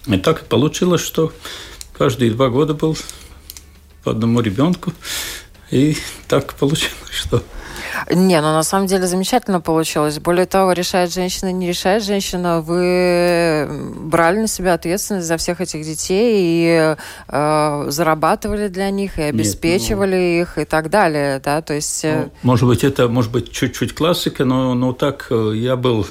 и 0.07 0.17
так 0.17 0.47
получилось, 0.47 1.01
что 1.01 1.33
каждые 1.93 2.31
два 2.31 2.49
года 2.49 2.73
был 2.73 2.97
по 4.03 4.11
одному 4.11 4.39
ребенку. 4.41 4.93
И 5.69 5.97
так 6.27 6.53
получилось, 6.55 7.11
что 7.11 7.43
не, 8.09 8.39
ну 8.41 8.47
на 8.53 8.63
самом 8.63 8.87
деле 8.87 9.07
замечательно 9.07 9.61
получилось. 9.61 10.19
Более 10.19 10.45
того, 10.45 10.71
решает 10.71 11.13
женщина, 11.13 11.51
не 11.51 11.67
решает 11.67 12.03
женщина. 12.03 12.61
Вы 12.61 13.67
брали 13.95 14.39
на 14.39 14.47
себя 14.47 14.73
ответственность 14.73 15.27
за 15.27 15.37
всех 15.37 15.61
этих 15.61 15.83
детей 15.83 16.35
и 16.37 16.95
э, 17.27 17.85
зарабатывали 17.87 18.67
для 18.67 18.89
них, 18.89 19.19
и 19.19 19.23
обеспечивали 19.23 20.15
Нет, 20.15 20.37
ну, 20.37 20.41
их 20.41 20.57
и 20.57 20.65
так 20.65 20.89
далее, 20.89 21.39
да, 21.43 21.61
то 21.61 21.73
есть... 21.73 22.03
Э, 22.05 22.23
ну, 22.23 22.31
может 22.43 22.67
быть, 22.67 22.83
это, 22.83 23.07
может 23.07 23.31
быть, 23.31 23.51
чуть-чуть 23.51 23.93
классика, 23.93 24.45
но, 24.45 24.73
но 24.73 24.93
так 24.93 25.27
э, 25.29 25.53
я 25.55 25.75
был 25.75 26.05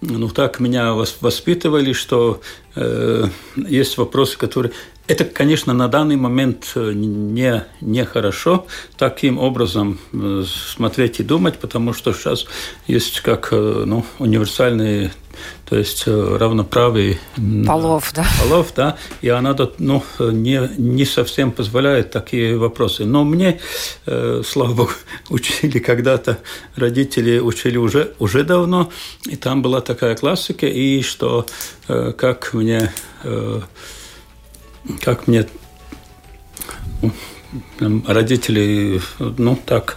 ну, 0.00 0.28
так 0.28 0.60
меня 0.60 0.94
воспитывали, 0.94 1.92
что 1.92 2.40
э, 2.74 3.26
есть 3.56 3.98
вопросы, 3.98 4.38
которые 4.38 4.72
это, 5.10 5.24
конечно, 5.24 5.72
на 5.72 5.88
данный 5.88 6.14
момент 6.14 6.70
э, 6.76 6.92
не, 6.94 7.64
не 7.80 8.04
хорошо 8.04 8.66
таким 8.96 9.38
образом 9.38 9.98
э, 10.12 10.44
смотреть 10.46 11.18
и 11.18 11.24
думать, 11.24 11.58
потому 11.58 11.92
что 11.92 12.12
сейчас 12.12 12.46
есть 12.86 13.20
как 13.20 13.48
э, 13.50 13.82
ну, 13.86 14.04
универсальные 14.20 15.10
то 15.68 15.76
есть 15.76 16.04
равноправие 16.06 17.18
полов, 17.66 18.12
да? 18.14 18.26
Полов, 18.42 18.72
да, 18.74 18.96
и 19.22 19.28
она 19.28 19.56
ну, 19.78 20.02
не, 20.18 20.70
не 20.78 21.04
совсем 21.04 21.52
позволяет 21.52 22.10
такие 22.10 22.56
вопросы. 22.56 23.04
Но 23.04 23.24
мне, 23.24 23.60
слава 24.04 24.72
богу, 24.72 24.92
учили 25.30 25.78
когда-то, 25.78 26.38
родители 26.76 27.38
учили 27.38 27.76
уже, 27.76 28.14
уже 28.18 28.44
давно, 28.44 28.90
и 29.24 29.36
там 29.36 29.62
была 29.62 29.80
такая 29.80 30.16
классика, 30.16 30.66
и 30.66 31.02
что, 31.02 31.46
как 31.86 32.52
мне 32.52 32.92
как 35.00 35.26
мне 35.26 35.46
родители, 38.06 39.00
ну 39.18 39.58
так, 39.64 39.96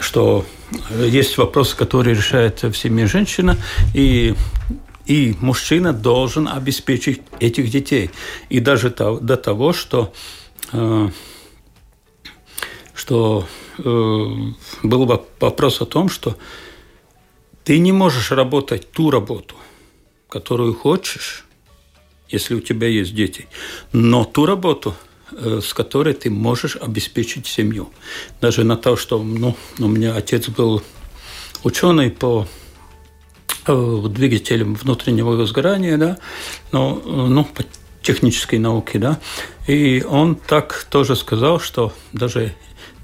что 0.00 0.44
есть 0.90 1.38
вопросы, 1.38 1.76
которые 1.76 2.14
решает 2.14 2.62
в 2.62 2.74
семье 2.74 3.06
женщина, 3.06 3.56
и 3.94 4.34
и 5.06 5.34
мужчина 5.40 5.92
должен 5.92 6.48
обеспечить 6.48 7.22
этих 7.40 7.70
детей. 7.70 8.10
И 8.48 8.60
даже 8.60 8.90
до 8.90 9.36
того, 9.36 9.72
что, 9.72 10.12
э, 10.72 11.08
что 12.94 13.46
э, 13.78 13.82
был 14.82 15.22
вопрос 15.40 15.80
о 15.80 15.86
том, 15.86 16.08
что 16.08 16.36
ты 17.64 17.78
не 17.78 17.92
можешь 17.92 18.30
работать 18.30 18.90
ту 18.92 19.10
работу, 19.10 19.56
которую 20.28 20.74
хочешь, 20.74 21.44
если 22.28 22.54
у 22.54 22.60
тебя 22.60 22.88
есть 22.88 23.14
дети, 23.14 23.48
но 23.92 24.24
ту 24.24 24.46
работу, 24.46 24.94
с 25.62 25.74
которой 25.74 26.14
ты 26.14 26.30
можешь 26.30 26.76
обеспечить 26.76 27.46
семью. 27.46 27.90
Даже 28.40 28.64
на 28.64 28.76
то, 28.76 28.96
что 28.96 29.22
ну, 29.22 29.56
у 29.78 29.88
меня 29.88 30.14
отец 30.14 30.48
был 30.48 30.82
ученый 31.64 32.10
по 32.10 32.46
э, 33.66 34.04
двигателям 34.08 34.74
внутреннего 34.74 35.44
сгорания, 35.46 35.96
да, 35.96 36.18
но, 36.72 37.00
ну, 37.04 37.44
по 37.44 37.64
технической 38.02 38.58
науке, 38.58 38.98
да, 38.98 39.20
и 39.66 40.04
он 40.08 40.34
так 40.34 40.86
тоже 40.90 41.16
сказал, 41.16 41.60
что 41.60 41.92
даже 42.12 42.54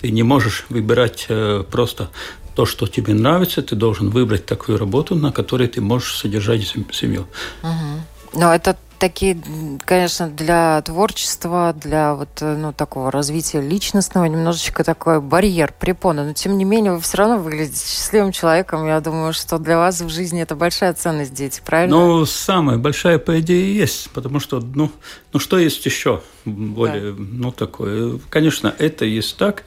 ты 0.00 0.10
не 0.10 0.22
можешь 0.22 0.66
выбирать 0.68 1.26
э, 1.28 1.64
просто 1.70 2.10
то, 2.54 2.66
что 2.66 2.88
тебе 2.88 3.14
нравится, 3.14 3.62
ты 3.62 3.76
должен 3.76 4.10
выбрать 4.10 4.44
такую 4.44 4.78
работу, 4.78 5.14
на 5.14 5.30
которой 5.30 5.68
ты 5.68 5.80
можешь 5.80 6.16
содержать 6.16 6.66
семью. 6.92 7.28
Угу. 7.62 8.40
Но 8.40 8.52
это 8.52 8.76
такие, 8.98 9.40
конечно, 9.84 10.28
для 10.28 10.80
творчества, 10.82 11.74
для 11.74 12.14
вот, 12.14 12.28
э, 12.40 12.56
ну, 12.56 12.72
такого 12.72 13.10
развития 13.10 13.60
личностного 13.60 14.24
немножечко 14.26 14.84
такой 14.84 15.20
барьер, 15.20 15.72
препона. 15.78 16.24
Но, 16.24 16.32
тем 16.32 16.58
не 16.58 16.64
менее, 16.64 16.92
вы 16.92 17.00
все 17.00 17.18
равно 17.18 17.38
выглядите 17.38 17.78
счастливым 17.78 18.32
человеком. 18.32 18.86
Я 18.86 19.00
думаю, 19.00 19.32
что 19.32 19.58
для 19.58 19.78
вас 19.78 20.00
в 20.00 20.08
жизни 20.08 20.42
это 20.42 20.56
большая 20.56 20.92
ценность, 20.94 21.34
дети, 21.34 21.62
правильно? 21.64 21.96
Ну, 21.96 22.26
самая 22.26 22.78
большая, 22.78 23.18
по 23.18 23.38
идее, 23.40 23.76
есть. 23.76 24.10
Потому 24.10 24.40
что, 24.40 24.60
ну, 24.60 24.90
ну 25.32 25.38
что 25.38 25.58
есть 25.58 25.84
еще 25.86 26.22
более, 26.44 27.12
да. 27.12 27.18
ну, 27.18 27.52
такое? 27.52 28.18
Конечно, 28.30 28.74
это 28.78 29.04
есть 29.04 29.36
так, 29.36 29.64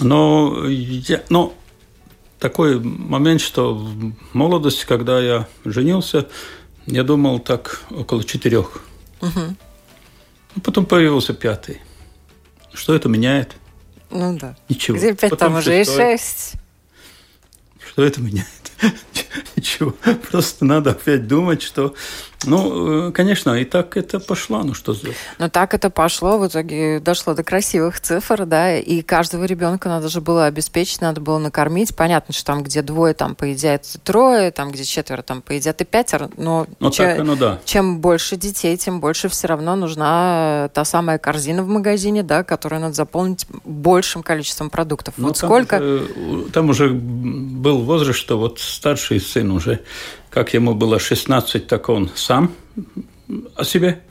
но, 0.00 0.66
я, 0.68 1.22
но 1.28 1.54
такой 2.38 2.78
момент, 2.80 3.40
что 3.40 3.74
в 3.74 4.12
молодости, 4.32 4.84
когда 4.86 5.20
я 5.20 5.48
женился, 5.64 6.26
я 6.86 7.02
думал 7.02 7.40
так 7.40 7.82
около 7.90 8.24
четырех. 8.24 8.82
Угу. 9.20 9.56
Потом 10.62 10.86
появился 10.86 11.34
пятый. 11.34 11.80
Что 12.72 12.94
это 12.94 13.08
меняет? 13.08 13.56
Ну 14.10 14.38
да. 14.38 14.56
Ничего. 14.68 14.96
Где 14.96 15.14
пять, 15.14 15.30
Потом 15.30 15.52
там 15.52 15.54
уже 15.56 15.80
и 15.80 15.84
шесть. 15.84 16.54
Что 17.84 18.04
это 18.04 18.20
меняет? 18.20 18.46
Ничего. 19.56 19.94
Просто 20.30 20.64
надо 20.64 20.90
опять 20.90 21.26
думать, 21.26 21.62
что 21.62 21.94
ну, 22.46 23.08
э, 23.08 23.12
конечно, 23.12 23.54
и 23.54 23.64
так 23.64 23.96
это 23.96 24.20
пошло, 24.20 24.62
ну 24.62 24.74
что 24.74 24.94
сделать. 24.94 25.16
Ну 25.38 25.48
так 25.48 25.74
это 25.74 25.90
пошло, 25.90 26.38
в 26.38 26.46
итоге 26.46 27.00
дошло 27.00 27.34
до 27.34 27.42
красивых 27.42 28.00
цифр, 28.00 28.46
да, 28.46 28.76
и 28.76 29.02
каждого 29.02 29.44
ребенка 29.44 29.88
надо 29.88 30.08
же 30.08 30.20
было 30.20 30.46
обеспечить, 30.46 31.00
надо 31.00 31.20
было 31.20 31.38
накормить. 31.38 31.94
Понятно, 31.94 32.32
что 32.34 32.44
там, 32.44 32.62
где 32.62 32.82
двое, 32.82 33.14
там 33.14 33.34
поедят 33.34 33.84
трое, 34.04 34.50
там, 34.50 34.70
где 34.70 34.84
четверо, 34.84 35.22
там 35.22 35.42
поедят 35.42 35.80
и 35.80 35.84
пятеро, 35.84 36.30
но 36.36 36.66
ну, 36.80 36.90
че, 36.90 37.16
так, 37.16 37.24
ну, 37.24 37.36
да. 37.36 37.60
чем 37.64 38.00
больше 38.00 38.36
детей, 38.36 38.76
тем 38.76 39.00
больше 39.00 39.28
все 39.28 39.48
равно 39.48 39.76
нужна 39.76 40.70
та 40.72 40.84
самая 40.84 41.18
корзина 41.18 41.62
в 41.62 41.68
магазине, 41.68 42.22
да, 42.22 42.44
которую 42.44 42.80
надо 42.80 42.94
заполнить 42.94 43.46
большим 43.64 44.22
количеством 44.22 44.70
продуктов. 44.70 45.14
Ну, 45.16 45.28
вот 45.28 45.38
там 45.38 45.48
сколько... 45.48 45.76
Уже, 45.76 46.50
там 46.52 46.70
уже 46.70 46.90
был 46.90 47.82
возраст, 47.82 48.18
что 48.18 48.38
вот 48.38 48.60
старший 48.60 49.20
сын 49.20 49.50
уже 49.50 49.80
как 50.36 50.52
ему 50.52 50.74
было 50.74 50.98
16, 50.98 51.66
так 51.66 51.88
он 51.88 52.10
сам 52.14 52.52
о 53.54 53.64
себе 53.64 54.02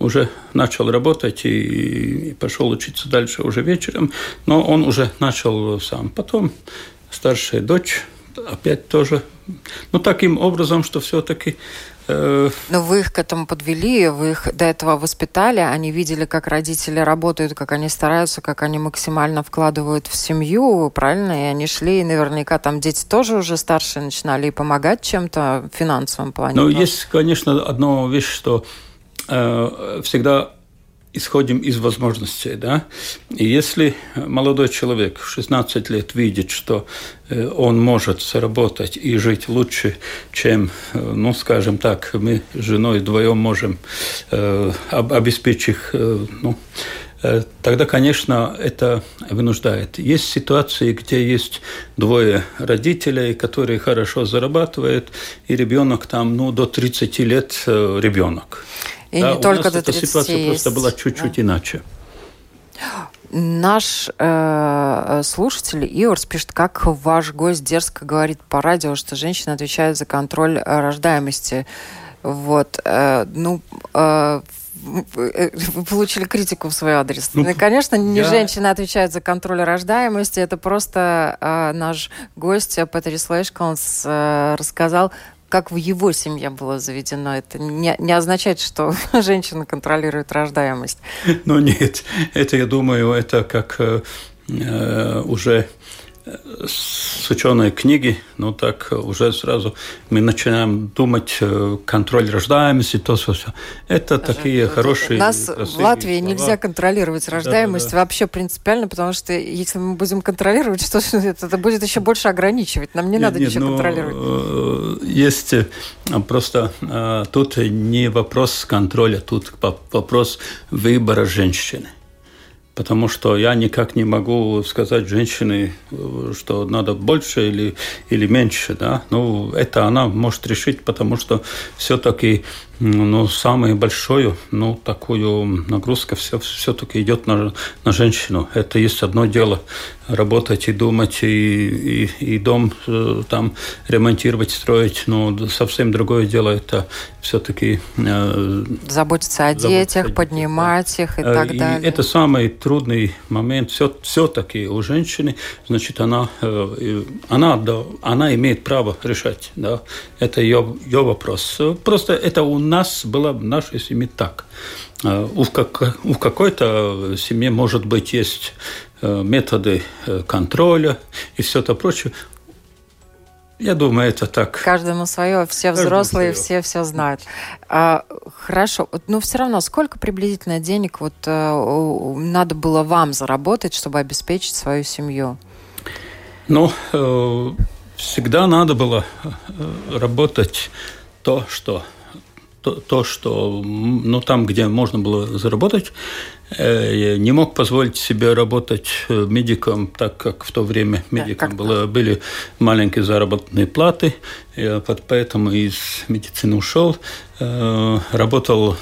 уже 0.00 0.28
начал 0.52 0.90
работать 0.90 1.44
и, 1.44 2.30
и 2.30 2.34
пошел 2.34 2.68
учиться 2.68 3.08
дальше 3.08 3.42
уже 3.42 3.62
вечером, 3.62 4.10
но 4.44 4.60
он 4.60 4.82
уже 4.82 5.12
начал 5.20 5.78
сам. 5.78 6.08
Потом 6.08 6.50
старшая 7.12 7.60
дочь 7.60 8.02
опять 8.50 8.88
тоже. 8.88 9.22
Ну, 9.92 9.98
таким 9.98 10.38
образом, 10.38 10.82
что 10.82 11.00
все-таки 11.00 11.56
Э... 12.08 12.48
Но 12.70 12.82
вы 12.82 13.00
их 13.00 13.12
к 13.12 13.18
этому 13.18 13.46
подвели, 13.46 14.08
вы 14.08 14.30
их 14.30 14.48
до 14.54 14.64
этого 14.64 14.96
воспитали, 14.96 15.60
они 15.60 15.92
видели, 15.92 16.24
как 16.24 16.46
родители 16.46 17.00
работают, 17.00 17.54
как 17.54 17.72
они 17.72 17.90
стараются, 17.90 18.40
как 18.40 18.62
они 18.62 18.78
максимально 18.78 19.42
вкладывают 19.42 20.06
в 20.06 20.16
семью, 20.16 20.90
правильно? 20.90 21.32
И 21.32 21.44
они 21.50 21.66
шли, 21.66 22.00
и 22.00 22.04
наверняка 22.04 22.58
там 22.58 22.80
дети 22.80 23.04
тоже 23.04 23.36
уже 23.36 23.58
старшие 23.58 24.04
начинали 24.04 24.46
и 24.46 24.50
помогать 24.50 25.02
чем-то 25.02 25.68
в 25.70 25.76
финансовом 25.76 26.32
плане. 26.32 26.56
Ну, 26.56 26.68
есть, 26.68 27.04
конечно, 27.04 27.62
одна 27.62 28.08
вещь, 28.08 28.26
что 28.26 28.64
э, 29.28 30.00
всегда 30.02 30.52
исходим 31.12 31.58
из 31.58 31.78
возможностей, 31.78 32.54
да. 32.54 32.84
И 33.30 33.46
если 33.46 33.94
молодой 34.14 34.68
человек 34.68 35.18
в 35.18 35.28
16 35.28 35.90
лет 35.90 36.14
видит, 36.14 36.50
что 36.50 36.86
э, 37.28 37.48
он 37.48 37.80
может 37.80 38.22
заработать 38.22 38.96
и 38.96 39.16
жить 39.16 39.48
лучше, 39.48 39.96
чем, 40.32 40.70
э, 40.92 40.98
ну, 40.98 41.32
скажем 41.34 41.78
так, 41.78 42.10
мы 42.14 42.42
с 42.54 42.62
женой 42.62 43.00
вдвоем 43.00 43.38
можем 43.38 43.78
э, 44.30 44.72
обеспечить 44.90 45.68
их, 45.68 45.90
ну, 45.92 46.56
тогда, 47.62 47.84
конечно, 47.84 48.56
это 48.58 49.02
вынуждает. 49.28 49.98
Есть 49.98 50.28
ситуации, 50.30 50.92
где 50.92 51.28
есть 51.28 51.60
двое 51.96 52.44
родителей, 52.58 53.34
которые 53.34 53.80
хорошо 53.80 54.24
зарабатывают, 54.24 55.08
и 55.48 55.56
ребенок 55.56 56.06
там, 56.06 56.36
ну, 56.36 56.52
до 56.52 56.66
30 56.66 57.18
лет 57.18 57.64
ребенок. 57.66 58.64
И 59.10 59.20
да, 59.20 59.34
не 59.34 59.40
только 59.40 59.70
до 59.70 59.82
30 59.82 60.08
ситуация 60.08 60.36
есть. 60.36 60.48
просто 60.48 60.70
была 60.70 60.92
чуть-чуть 60.92 61.36
да. 61.36 61.42
иначе. 61.42 61.82
Наш 63.30 64.08
э, 64.18 65.20
слушатель 65.22 65.84
Иорс 65.84 66.24
пишет, 66.24 66.52
как 66.52 66.86
ваш 66.86 67.32
гость 67.32 67.62
дерзко 67.62 68.06
говорит 68.06 68.40
по 68.48 68.62
радио, 68.62 68.94
что 68.94 69.16
женщины 69.16 69.52
отвечают 69.52 69.98
за 69.98 70.06
контроль 70.06 70.58
рождаемости. 70.58 71.66
Вот, 72.22 72.80
э, 72.84 73.26
ну, 73.34 73.60
э, 73.92 74.40
вы 74.82 75.84
получили 75.84 76.24
критику 76.24 76.68
в 76.68 76.72
свой 76.72 76.94
адрес. 76.94 77.30
Ну, 77.34 77.44
Конечно, 77.54 77.96
не 77.96 78.18
я... 78.18 78.24
женщины 78.24 78.68
отвечают 78.68 79.12
за 79.12 79.20
контроль 79.20 79.62
рождаемости. 79.62 80.40
Это 80.40 80.56
просто 80.56 81.36
э, 81.40 81.72
наш 81.74 82.10
гость 82.36 82.78
Патрис 82.90 83.28
Лэшконс 83.28 84.04
э, 84.06 84.56
рассказал 84.58 85.12
как 85.48 85.70
в 85.70 85.76
его 85.76 86.12
семье 86.12 86.50
было 86.50 86.78
заведено. 86.78 87.36
Это 87.36 87.58
не, 87.58 87.94
не 87.98 88.12
означает, 88.12 88.60
что 88.60 88.94
женщина 89.12 89.66
контролирует 89.66 90.32
рождаемость. 90.32 90.98
Ну 91.44 91.58
нет, 91.60 92.04
это, 92.34 92.56
я 92.56 92.66
думаю, 92.66 93.12
это 93.12 93.42
как 93.42 93.76
э, 93.78 94.02
э 94.48 95.22
уже 95.22 95.68
с 96.66 97.30
ученой 97.30 97.70
книги, 97.70 98.18
ну 98.36 98.52
так 98.52 98.88
уже 98.92 99.32
сразу 99.32 99.74
мы 100.10 100.20
начинаем 100.20 100.88
думать 100.88 101.38
э, 101.40 101.76
контроль 101.84 102.30
рождаемости, 102.30 102.98
то 102.98 103.16
все. 103.16 103.32
все. 103.32 103.54
Это 103.88 104.18
Даже 104.18 104.34
такие 104.34 104.64
вот 104.64 104.74
хорошие. 104.74 105.16
У 105.16 105.20
нас 105.20 105.48
в 105.48 105.78
Латвии 105.78 106.18
слова. 106.18 106.32
нельзя 106.32 106.56
контролировать 106.56 107.28
рождаемость 107.28 107.86
да, 107.86 107.90
да, 107.90 107.96
да. 107.96 108.02
вообще 108.02 108.26
принципиально, 108.26 108.88
потому 108.88 109.12
что 109.12 109.32
если 109.32 109.78
мы 109.78 109.94
будем 109.94 110.22
контролировать, 110.22 110.84
что 110.84 110.98
это, 110.98 111.46
это 111.46 111.58
будет 111.58 111.82
еще 111.82 112.00
больше 112.00 112.28
ограничивать. 112.28 112.94
Нам 112.94 113.06
не 113.06 113.12
нет, 113.12 113.20
надо 113.22 113.40
нет, 113.40 113.48
ничего 113.48 113.66
ну, 113.66 113.72
контролировать. 113.72 115.02
Э, 115.02 115.06
есть 115.06 115.52
э, 115.52 115.66
просто 116.26 116.72
тут 117.32 117.56
не 117.56 118.08
вопрос 118.08 118.64
контроля, 118.64 119.20
тут 119.20 119.52
вопрос 119.60 120.38
выбора 120.70 121.24
женщины 121.24 121.88
потому 122.78 123.08
что 123.08 123.36
я 123.36 123.56
никак 123.56 123.96
не 123.96 124.04
могу 124.04 124.62
сказать 124.62 125.08
женщине, 125.08 125.74
что 126.32 126.64
надо 126.64 126.94
больше 126.94 127.48
или, 127.48 127.74
или 128.08 128.28
меньше. 128.28 128.76
Да? 128.78 129.02
Ну, 129.10 129.50
это 129.50 129.84
она 129.84 130.06
может 130.06 130.46
решить, 130.46 130.84
потому 130.84 131.16
что 131.16 131.42
все-таки 131.76 132.44
ну, 132.80 133.26
самую 133.26 133.76
большую, 133.76 134.36
ну, 134.50 134.80
такую 134.84 135.64
нагрузка 135.68 136.14
все, 136.14 136.38
все-таки 136.38 137.00
идет 137.00 137.26
на, 137.26 137.52
на 137.84 137.92
женщину. 137.92 138.48
Это 138.54 138.78
есть 138.78 139.02
одно 139.02 139.26
дело 139.26 139.60
работать 140.06 140.68
и 140.68 140.72
думать, 140.72 141.22
и, 141.22 142.04
и, 142.04 142.10
и 142.20 142.38
дом 142.38 142.72
э, 142.86 143.22
там 143.28 143.54
ремонтировать, 143.88 144.50
строить, 144.52 145.04
но 145.06 145.36
совсем 145.48 145.90
другое 145.90 146.26
дело 146.26 146.50
это 146.50 146.86
все-таки... 147.20 147.80
Э, 147.98 148.64
заботиться 148.88 149.48
о 149.48 149.58
заботиться 149.58 149.68
детях, 149.68 150.06
о 150.06 150.12
поднимать 150.12 150.94
да. 150.96 151.02
их 151.02 151.18
и 151.18 151.22
э, 151.22 151.34
так 151.34 151.50
и 151.52 151.58
далее. 151.58 151.88
Это 151.88 152.02
самый 152.02 152.48
трудный 152.68 153.14
момент. 153.30 153.70
Все, 153.70 153.96
все-таки 154.02 154.68
у 154.68 154.82
женщины, 154.82 155.36
значит, 155.68 156.00
она, 156.00 156.28
э, 156.42 157.02
она, 157.30 157.56
да, 157.56 157.82
она 158.02 158.34
имеет 158.34 158.62
право 158.62 158.94
решать. 159.02 159.52
Да? 159.56 159.80
Это 160.18 160.42
ее, 160.42 160.76
ее 160.84 161.02
вопрос. 161.02 161.62
Просто 161.82 162.12
это 162.12 162.42
у 162.42 162.58
нас 162.58 163.06
было 163.06 163.32
в 163.32 163.42
нашей 163.42 163.80
семье 163.80 164.10
так. 164.14 164.44
Э, 165.02 165.26
у, 165.34 165.46
как, 165.46 165.96
у 166.04 166.12
какой-то 166.12 167.16
семье, 167.16 167.48
может 167.48 167.86
быть, 167.86 168.12
есть 168.12 168.52
э, 169.00 169.22
методы 169.22 169.82
контроля 170.26 170.98
и 171.38 171.42
все 171.42 171.60
это 171.60 171.74
прочее. 171.74 172.12
Я 173.58 173.74
думаю, 173.74 174.08
это 174.10 174.26
так. 174.26 174.52
Каждому 174.62 175.04
свое, 175.06 175.44
все 175.46 175.70
Каждому 175.70 175.86
взрослые, 175.88 176.34
свое. 176.34 176.62
все 176.62 176.68
все 176.68 176.84
знают. 176.84 177.22
А, 177.68 178.04
хорошо, 178.36 178.88
но 179.08 179.18
все 179.18 179.38
равно, 179.38 179.60
сколько 179.60 179.98
приблизительно 179.98 180.60
денег 180.60 181.00
вот 181.00 181.14
а, 181.26 182.14
надо 182.16 182.54
было 182.54 182.84
вам 182.84 183.12
заработать, 183.12 183.74
чтобы 183.74 183.98
обеспечить 183.98 184.54
свою 184.54 184.84
семью? 184.84 185.38
Ну, 186.46 186.72
э, 186.92 187.50
всегда 187.96 188.46
надо 188.46 188.74
было 188.74 189.04
работать 189.92 190.70
то, 191.22 191.44
что 191.48 191.82
то, 192.68 192.80
то 192.80 193.04
что 193.04 193.62
ну, 193.64 194.20
там, 194.20 194.46
где 194.46 194.68
можно 194.68 194.98
было 194.98 195.26
заработать, 195.38 195.92
э, 196.50 197.16
не 197.16 197.32
мог 197.32 197.54
позволить 197.54 197.96
себе 197.96 198.34
работать 198.34 198.88
э, 199.08 199.26
медиком, 199.28 199.86
так 199.86 200.16
как 200.16 200.44
в 200.44 200.52
то 200.52 200.62
время 200.62 201.04
медиком 201.10 201.50
да, 201.50 201.56
было, 201.56 201.86
были 201.86 202.20
маленькие 202.58 203.04
заработные 203.04 203.66
платы, 203.66 204.14
я 204.56 204.82
поэтому 205.06 205.50
из 205.52 206.04
медицины 206.08 206.56
ушел, 206.56 206.96
э, 207.38 207.98
работал 208.12 208.76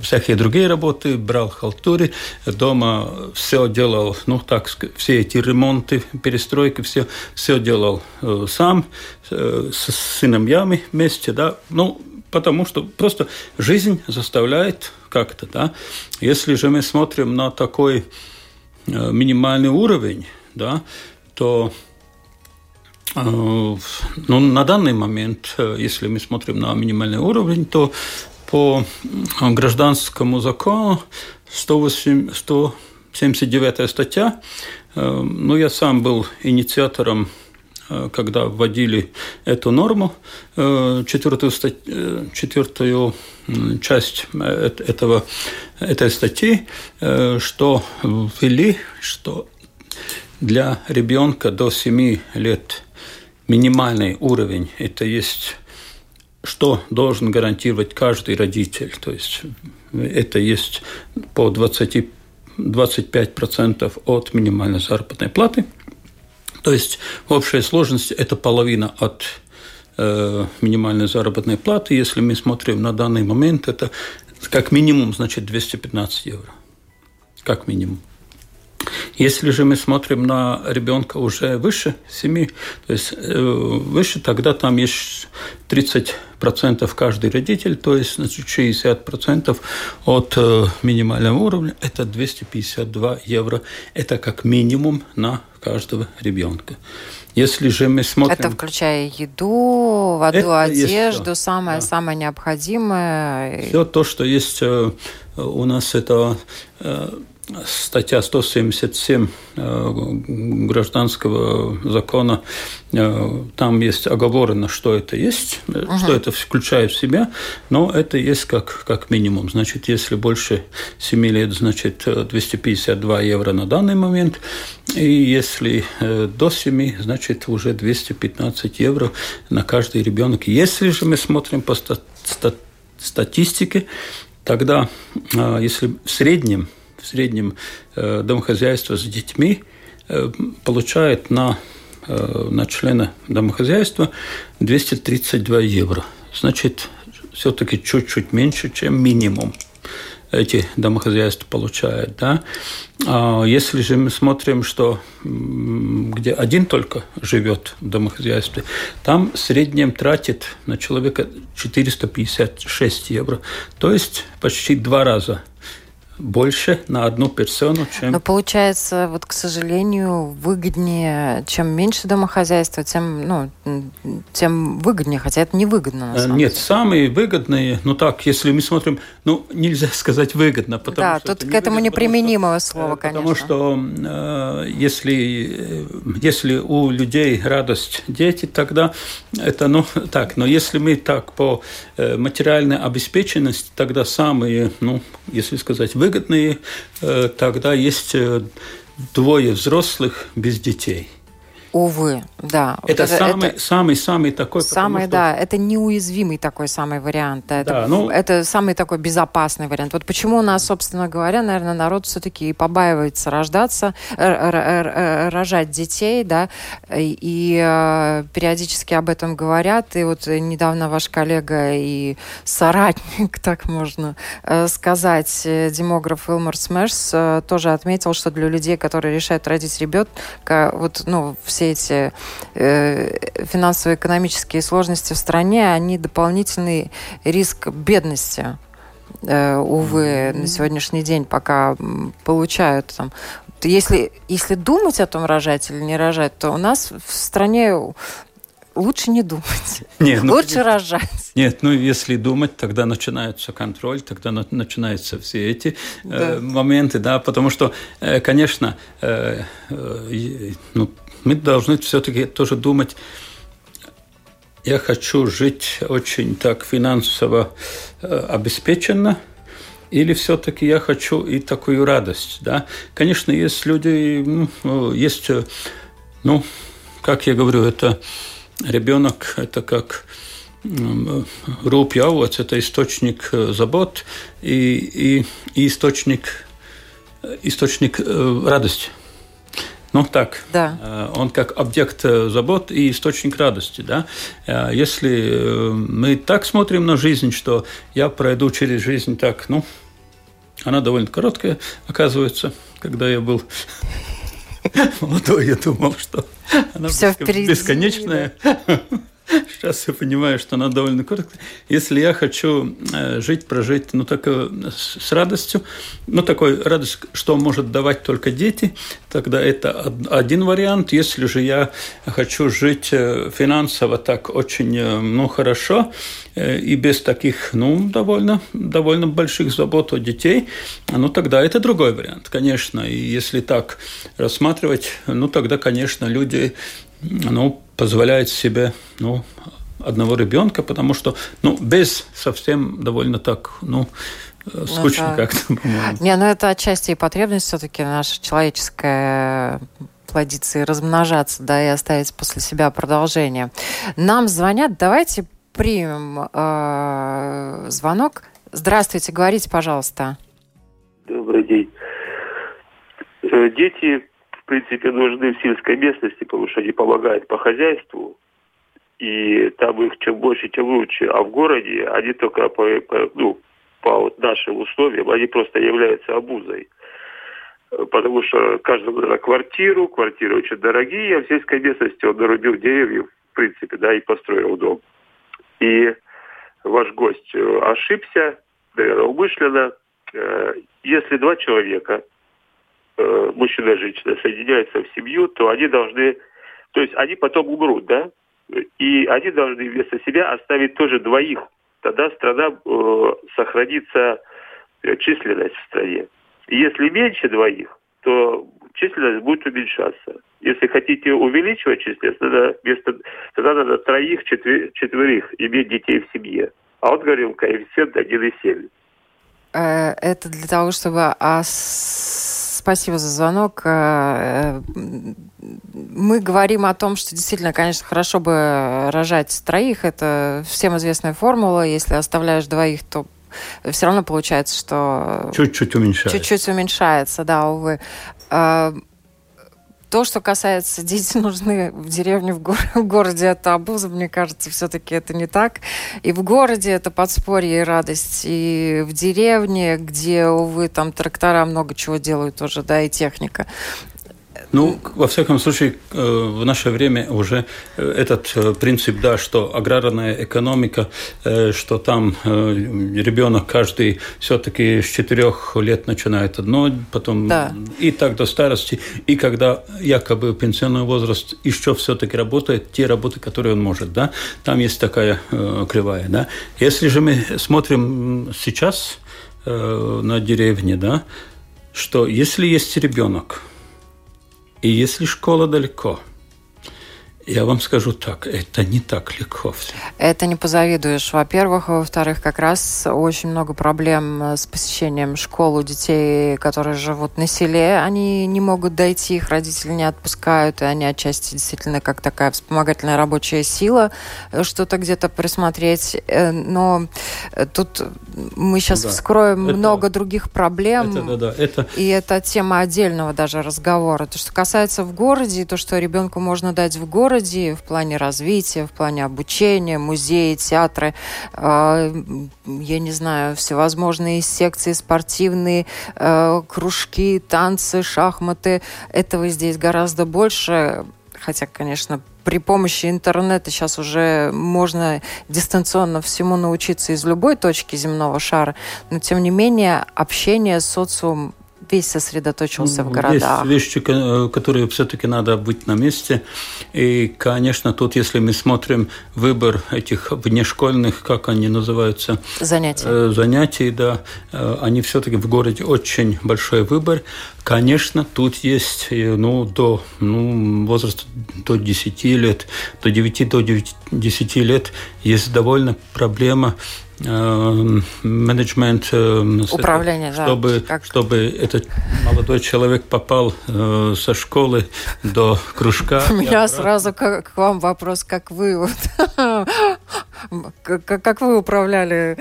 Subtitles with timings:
[0.00, 2.12] всякие другие работы, брал халтуры,
[2.46, 8.02] дома все делал, ну так, все эти ремонты, перестройки, все, все делал
[8.46, 8.84] сам,
[9.30, 12.00] с сыновьями вместе, да, ну,
[12.32, 15.72] потому что просто жизнь заставляет как-то, да.
[16.20, 18.04] Если же мы смотрим на такой
[18.86, 20.82] э, минимальный уровень, да,
[21.34, 21.72] то
[23.14, 27.92] э, ну, на данный момент, э, если мы смотрим на минимальный уровень, то
[28.50, 28.84] по
[29.40, 31.02] гражданскому закону
[31.50, 34.40] 108, 179 статья,
[34.94, 37.28] ну, я сам был инициатором
[38.12, 39.12] когда вводили
[39.44, 40.14] эту норму,
[40.56, 41.52] э, четвертую,
[41.86, 43.14] э, четвертую
[43.80, 45.24] часть этого,
[45.80, 46.66] этой статьи,
[47.00, 49.48] что ввели, что
[50.40, 52.82] для ребенка до 7 лет
[53.48, 55.56] минимальный уровень, это есть
[56.44, 58.92] что должен гарантировать каждый родитель.
[59.00, 59.42] То есть
[59.92, 60.82] это есть
[61.34, 62.08] по 20,
[62.58, 65.64] 25% от минимальной заработной платы–
[66.62, 66.98] то есть
[67.28, 69.24] в общей сложности это половина от
[69.96, 71.94] э, минимальной заработной платы.
[71.94, 73.90] Если мы смотрим на данный момент, это
[74.50, 76.50] как минимум значит 215 евро.
[77.42, 78.00] Как минимум.
[79.16, 82.46] Если же мы смотрим на ребенка уже выше 7,
[82.86, 85.28] то есть э, выше, тогда там есть
[85.68, 89.56] 30% каждый родитель, то есть значит, 60%
[90.06, 93.62] от э, минимального уровня, это 252 евро.
[93.94, 96.76] Это как минимум на каждого ребенка.
[97.34, 98.36] Если же мы смотрим...
[98.38, 102.24] Это включая еду, воду, Это одежду, самое-самое да.
[102.24, 103.68] необходимое.
[103.68, 104.90] Все то, что есть э,
[105.36, 106.36] у нас, это
[107.66, 109.26] статья 177
[109.56, 109.92] э,
[110.68, 112.42] гражданского закона,
[112.92, 117.32] э, там есть оговорено, что это есть, uh что это включает в себя,
[117.68, 119.50] но это есть как, как минимум.
[119.50, 120.64] Значит, если больше
[120.98, 124.40] 7 лет, значит, 252 евро на данный момент,
[124.94, 129.12] и если до 7, значит, уже 215 евро
[129.50, 130.46] на каждый ребенок.
[130.46, 131.76] Если же мы смотрим по
[132.98, 133.86] статистике,
[134.44, 134.88] тогда,
[135.32, 136.68] если в среднем
[137.02, 137.56] в среднем
[137.96, 139.64] э, домохозяйство с детьми
[140.08, 140.30] э,
[140.64, 141.58] получает на,
[142.06, 144.10] э, на члена домохозяйства
[144.60, 146.04] 232 евро.
[146.32, 146.88] Значит,
[147.32, 149.52] все-таки чуть-чуть меньше, чем минимум
[150.30, 152.16] эти домохозяйства получают.
[152.16, 152.42] Да?
[153.06, 158.64] А если же мы смотрим, что где один только живет в домохозяйстве,
[159.04, 163.40] там в среднем тратит на человека 456 евро.
[163.78, 165.42] То есть почти два раза
[166.18, 168.12] больше на одну персону, чем...
[168.12, 173.50] Но получается, вот, к сожалению, выгоднее, чем меньше домохозяйства, тем, ну,
[174.32, 176.62] тем выгоднее, хотя это не выгодно, на самом Нет, деле.
[176.62, 181.28] самые выгодные, ну так, если мы смотрим, ну, нельзя сказать выгодно, потому да, что...
[181.28, 183.20] Да, тут к этому неприменимое что, слово, конечно.
[183.20, 185.86] Потому что э, если,
[186.20, 188.92] если у людей радость дети, тогда
[189.38, 191.62] это, ну, так, но если мы так по
[191.96, 195.00] э, материальной обеспеченности, тогда самые, ну,
[195.32, 196.58] если сказать, выгодные,
[197.00, 198.42] э, тогда есть э,
[199.14, 201.08] двое взрослых без детей–
[201.72, 202.76] Увы, да.
[202.82, 204.60] Это, это самый, это, самый, самый такой.
[204.60, 205.10] Самый, что...
[205.12, 207.46] да, это неуязвимый такой самый вариант.
[207.48, 208.10] Да, это, ну...
[208.10, 209.94] это самый такой безопасный вариант.
[209.94, 216.50] Вот почему у нас, собственно говоря, наверное, народ все-таки побаивается рождаться, рожать детей, да,
[216.94, 219.96] и э, периодически об этом говорят.
[219.96, 227.14] И вот недавно ваш коллега и соратник, так можно э, сказать, э, демограф Илмар Смешс
[227.46, 232.12] тоже отметил, что для людей, которые решают родить ребенка, вот, ну, все все эти
[232.54, 236.90] э, финансово-экономические сложности в стране, они дополнительный
[237.24, 238.58] риск бедности
[239.22, 240.38] э, увы, mm-hmm.
[240.38, 241.76] на сегодняшний день пока
[242.24, 243.12] получают там.
[243.62, 247.76] Если, если думать о том, рожать или не рожать, то у нас в стране
[248.74, 249.82] лучше не думать.
[249.98, 251.32] Нет, ну, лучше рожать.
[251.34, 256.30] Нет, ну если думать, тогда начинается контроль, тогда на, начинаются все эти э, да.
[256.30, 260.90] э, моменты, да, потому что, э, конечно, э, э, ну,
[261.24, 262.96] мы должны все-таки тоже думать,
[264.64, 267.52] я хочу жить очень так финансово
[268.00, 269.18] э, обеспеченно,
[269.90, 272.66] или все-таки я хочу и такую радость, да?
[272.94, 274.22] Конечно, есть люди,
[274.62, 275.44] ну, есть, э,
[276.22, 276.44] ну,
[277.02, 278.00] как я говорю, это
[278.64, 280.04] ребенок, это как
[281.64, 284.04] руб яуац, это источник э, забот
[284.42, 286.46] и, и, и источник,
[287.42, 288.90] источник радости.
[289.92, 290.78] Ну так, да.
[290.80, 293.82] Э, он как объект э, забот и источник радости.
[293.82, 294.06] Да?
[294.46, 299.64] Э, если мы так смотрим на жизнь, что я пройду через жизнь так, ну,
[300.64, 303.42] она довольно короткая, оказывается, когда я был
[305.00, 306.24] молодой, я думал, что
[306.74, 308.32] она Все бесконечная.
[308.42, 308.80] Да.
[309.28, 311.36] Сейчас я понимаю, что она довольно коротко.
[311.68, 315.62] Если я хочу э, жить, прожить, ну, так, с радостью,
[316.06, 318.74] ну, такой радость, что может давать только дети,
[319.10, 320.92] тогда это один вариант.
[320.92, 321.70] Если же я
[322.06, 325.92] хочу жить э, финансово так очень, э, ну, хорошо,
[326.34, 330.48] и без таких, ну, довольно, довольно больших забот о детей,
[330.88, 332.80] ну, тогда это другой вариант, конечно.
[332.80, 333.78] И если так
[334.16, 336.54] рассматривать, ну, тогда, конечно, люди
[337.02, 339.24] ну, позволяет себе ну,
[339.84, 343.88] одного ребенка, потому что ну, без совсем довольно так, ну,
[344.54, 345.96] э, скучно ну, как-то, по-моему.
[346.00, 349.60] Не, ну это отчасти и потребность все-таки наша человеческая
[350.06, 353.50] плодиться и размножаться, да, и оставить после себя продолжение.
[353.96, 358.22] Нам звонят, давайте примем э, звонок.
[358.52, 360.18] Здравствуйте, говорите, пожалуйста.
[361.08, 361.68] Добрый день.
[363.24, 364.06] Э, дети
[364.42, 368.16] в принципе, нужны в сельской местности, потому что они помогают по хозяйству,
[368.98, 371.06] и там их чем больше, тем лучше.
[371.06, 373.38] А в городе они только по, по, ну,
[373.80, 376.68] по вот нашим условиям, они просто являются обузой.
[377.70, 383.06] Потому что каждому надо квартиру, квартиры очень дорогие, а в сельской местности он нарубил деревьев,
[383.32, 384.80] в принципе, да, и построил дом.
[385.60, 385.94] И
[386.64, 388.38] ваш гость ошибся,
[388.76, 389.72] наверное, умышленно.
[390.12, 392.02] Э, если два человека
[393.02, 396.16] э, мужчина и женщина соединяются в семью, то они должны,
[396.72, 398.10] то есть они потом умрут, да,
[398.78, 401.40] и они должны вместо себя оставить тоже двоих.
[401.80, 404.20] Тогда страна э, сохранится
[404.82, 406.06] э, численность в стране.
[406.48, 410.20] И если меньше двоих, то численность будет уменьшаться.
[410.40, 412.94] Если хотите увеличивать численность, надо вместо,
[413.34, 416.52] тогда надо троих, четвер, четверых иметь детей в семье.
[416.80, 418.68] А он говорил коэффициент 1,7.
[419.54, 421.14] Э, это для того, чтобы...
[421.20, 421.42] А
[422.62, 423.62] спасибо за звонок.
[423.64, 424.62] Э,
[425.72, 429.84] мы говорим о том, что действительно, конечно, хорошо бы рожать троих.
[429.84, 431.66] Это всем известная формула.
[431.66, 433.06] Если оставляешь двоих, то
[433.68, 435.32] все равно получается, что...
[435.34, 436.18] Чуть-чуть уменьшается.
[436.18, 437.80] Чуть-чуть уменьшается, да, увы.
[439.92, 444.48] То, что касается дети нужны в деревне, в, го в городе, это обуза, мне кажется,
[444.48, 445.60] все-таки это не так.
[446.02, 451.74] И в городе это подспорье и радость, и в деревне, где, увы, там трактора много
[451.74, 453.46] чего делают уже, да, и техника.
[454.52, 459.56] Ну, во всяком случае, э, в наше время уже э, этот э, принцип, да, что
[459.56, 460.88] аграрная экономика,
[461.52, 467.54] что там ребенок каждый все-таки с четырех лет начинает одно, потом да.
[467.78, 473.54] и так до старости, и когда якобы пенсионный возраст еще все-таки работает, те работы, которые
[473.54, 474.10] он может, да,
[474.44, 476.26] там есть такая кривая, да.
[476.60, 478.98] Если же мы смотрим сейчас
[479.46, 481.04] на деревне, да,
[481.72, 483.42] что если есть ребенок,
[484.62, 486.00] и если школа далеко–
[487.26, 489.54] я вам скажу так, это не так легко.
[489.98, 491.68] Это не позавидуешь, во-первых.
[491.68, 497.78] Во-вторых, как раз очень много проблем с посещением школ у детей, которые живут на селе.
[497.78, 502.96] Они не могут дойти, их родители не отпускают, и они отчасти действительно как такая вспомогательная
[502.96, 503.92] рабочая сила,
[504.42, 506.02] что-то где-то присмотреть.
[506.08, 506.88] Э, но
[507.52, 507.82] тут
[508.34, 510.90] мы сейчас да, вскроем это, много других проблем.
[510.90, 511.66] Это, да, да, это...
[511.76, 514.06] И это тема отдельного даже разговора.
[514.06, 517.98] То, что касается в городе, то, что ребенку можно дать в городе, городе в плане
[517.98, 520.94] развития, в плане обучения, музеи, театры,
[521.34, 522.04] э,
[522.46, 528.62] я не знаю, всевозможные секции спортивные, э, кружки, танцы, шахматы.
[528.88, 530.86] Этого здесь гораздо больше.
[531.20, 538.18] Хотя, конечно, при помощи интернета сейчас уже можно дистанционно всему научиться из любой точки земного
[538.20, 538.54] шара,
[538.90, 541.34] но тем не менее общение с социумом
[541.72, 543.46] весь сосредоточился в городах.
[543.46, 546.22] Есть вещи, э, которые все-таки надо быть на месте.
[546.74, 552.18] И, конечно, тут, если мы смотрим выбор этих внешкольных, как они называются?
[552.40, 552.84] Занятий.
[552.86, 554.02] Э, занятий, да.
[554.32, 557.02] Э, они все-таки в городе очень большой выбор.
[557.42, 561.04] Конечно, тут есть ну, до ну, возраста
[561.44, 562.46] до 10 лет,
[562.82, 563.42] до 9 до
[563.90, 566.54] 10 лет есть довольно проблема
[567.04, 570.84] менеджмент, э, управление, чтобы, да, как...
[570.84, 571.68] чтобы этот
[572.04, 574.66] молодой человек попал э, со школы
[575.02, 576.02] до кружка.
[576.10, 578.70] У меня сразу к, к вам вопрос, как вы вот,
[580.62, 582.18] как, как вы управляли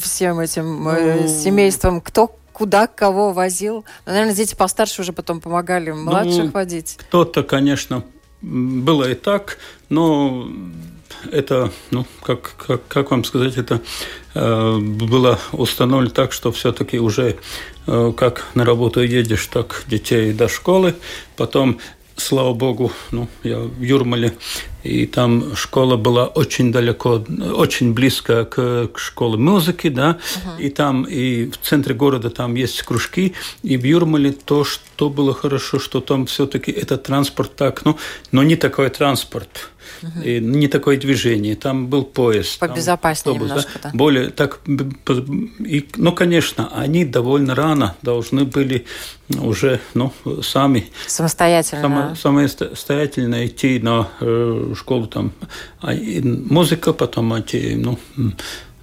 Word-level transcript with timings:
всем 0.00 0.40
этим 0.40 0.84
ну, 0.84 1.28
семейством, 1.28 2.00
кто 2.00 2.36
куда 2.54 2.86
кого 2.86 3.32
возил? 3.32 3.84
Наверное, 4.06 4.34
дети 4.34 4.54
постарше 4.54 5.02
уже 5.02 5.12
потом 5.12 5.40
помогали 5.40 5.90
младших 5.90 6.44
ну, 6.44 6.50
водить. 6.50 6.96
Кто-то, 7.00 7.42
конечно, 7.42 8.04
было 8.40 9.10
и 9.10 9.14
так, 9.14 9.58
но 9.88 10.48
это, 11.32 11.70
ну, 11.90 12.06
как, 12.22 12.54
как, 12.56 12.86
как 12.88 13.10
вам 13.10 13.24
сказать, 13.24 13.56
это 13.56 13.80
э, 14.34 14.78
было 14.78 15.38
установлено 15.52 16.10
так, 16.10 16.32
что 16.32 16.52
все-таки 16.52 16.98
уже 16.98 17.36
э, 17.86 18.12
как 18.16 18.46
на 18.54 18.64
работу 18.64 19.02
едешь, 19.02 19.46
так 19.46 19.84
детей 19.86 20.32
до 20.32 20.48
школы, 20.48 20.94
потом 21.36 21.78
слава 22.16 22.54
богу, 22.54 22.92
ну, 23.10 23.28
я 23.42 23.58
в 23.58 23.82
Юрмале, 23.82 24.34
и 24.84 25.06
там 25.06 25.56
школа 25.56 25.96
была 25.96 26.26
очень 26.26 26.70
далеко, 26.70 27.24
очень 27.54 27.94
близко 27.94 28.44
к, 28.44 28.88
к 28.88 28.98
школе 28.98 29.38
музыки, 29.38 29.88
да, 29.88 30.18
uh-huh. 30.18 30.62
и 30.62 30.68
там, 30.68 31.04
и 31.04 31.50
в 31.50 31.56
центре 31.58 31.94
города 31.94 32.30
там 32.30 32.54
есть 32.54 32.82
кружки, 32.82 33.34
и 33.62 33.76
в 33.76 33.84
Юрмале 33.84 34.32
то, 34.32 34.64
что 34.64 35.08
было 35.08 35.32
хорошо, 35.34 35.78
что 35.78 36.00
там 36.00 36.26
все-таки 36.26 36.70
этот 36.70 37.04
транспорт 37.04 37.56
так, 37.56 37.84
ну, 37.84 37.98
но 38.30 38.42
не 38.42 38.56
такой 38.56 38.90
транспорт, 38.90 39.70
и 40.22 40.40
не 40.40 40.68
такое 40.68 40.96
движение, 40.96 41.56
там 41.56 41.86
был 41.86 42.04
поезд. 42.04 42.58
Побезопаснее 42.58 43.34
автобус, 43.34 43.48
немножко, 43.48 43.78
да? 43.82 43.90
более 43.94 44.30
так, 44.30 44.60
и, 44.66 45.88
ну, 45.96 46.12
конечно, 46.12 46.70
они 46.74 47.04
довольно 47.04 47.54
рано 47.54 47.96
должны 48.02 48.44
были 48.44 48.86
уже, 49.28 49.80
ну, 49.94 50.12
сами 50.42 50.90
самостоятельно, 51.06 51.82
само, 51.82 52.14
самостоятельно 52.14 53.46
идти 53.46 53.78
на 53.78 54.08
э, 54.20 54.73
школу 54.76 55.06
там, 55.06 55.32
а, 55.80 55.92
музыка, 55.94 56.92
потом 56.92 57.32
эти, 57.34 57.74
ну, 57.76 57.98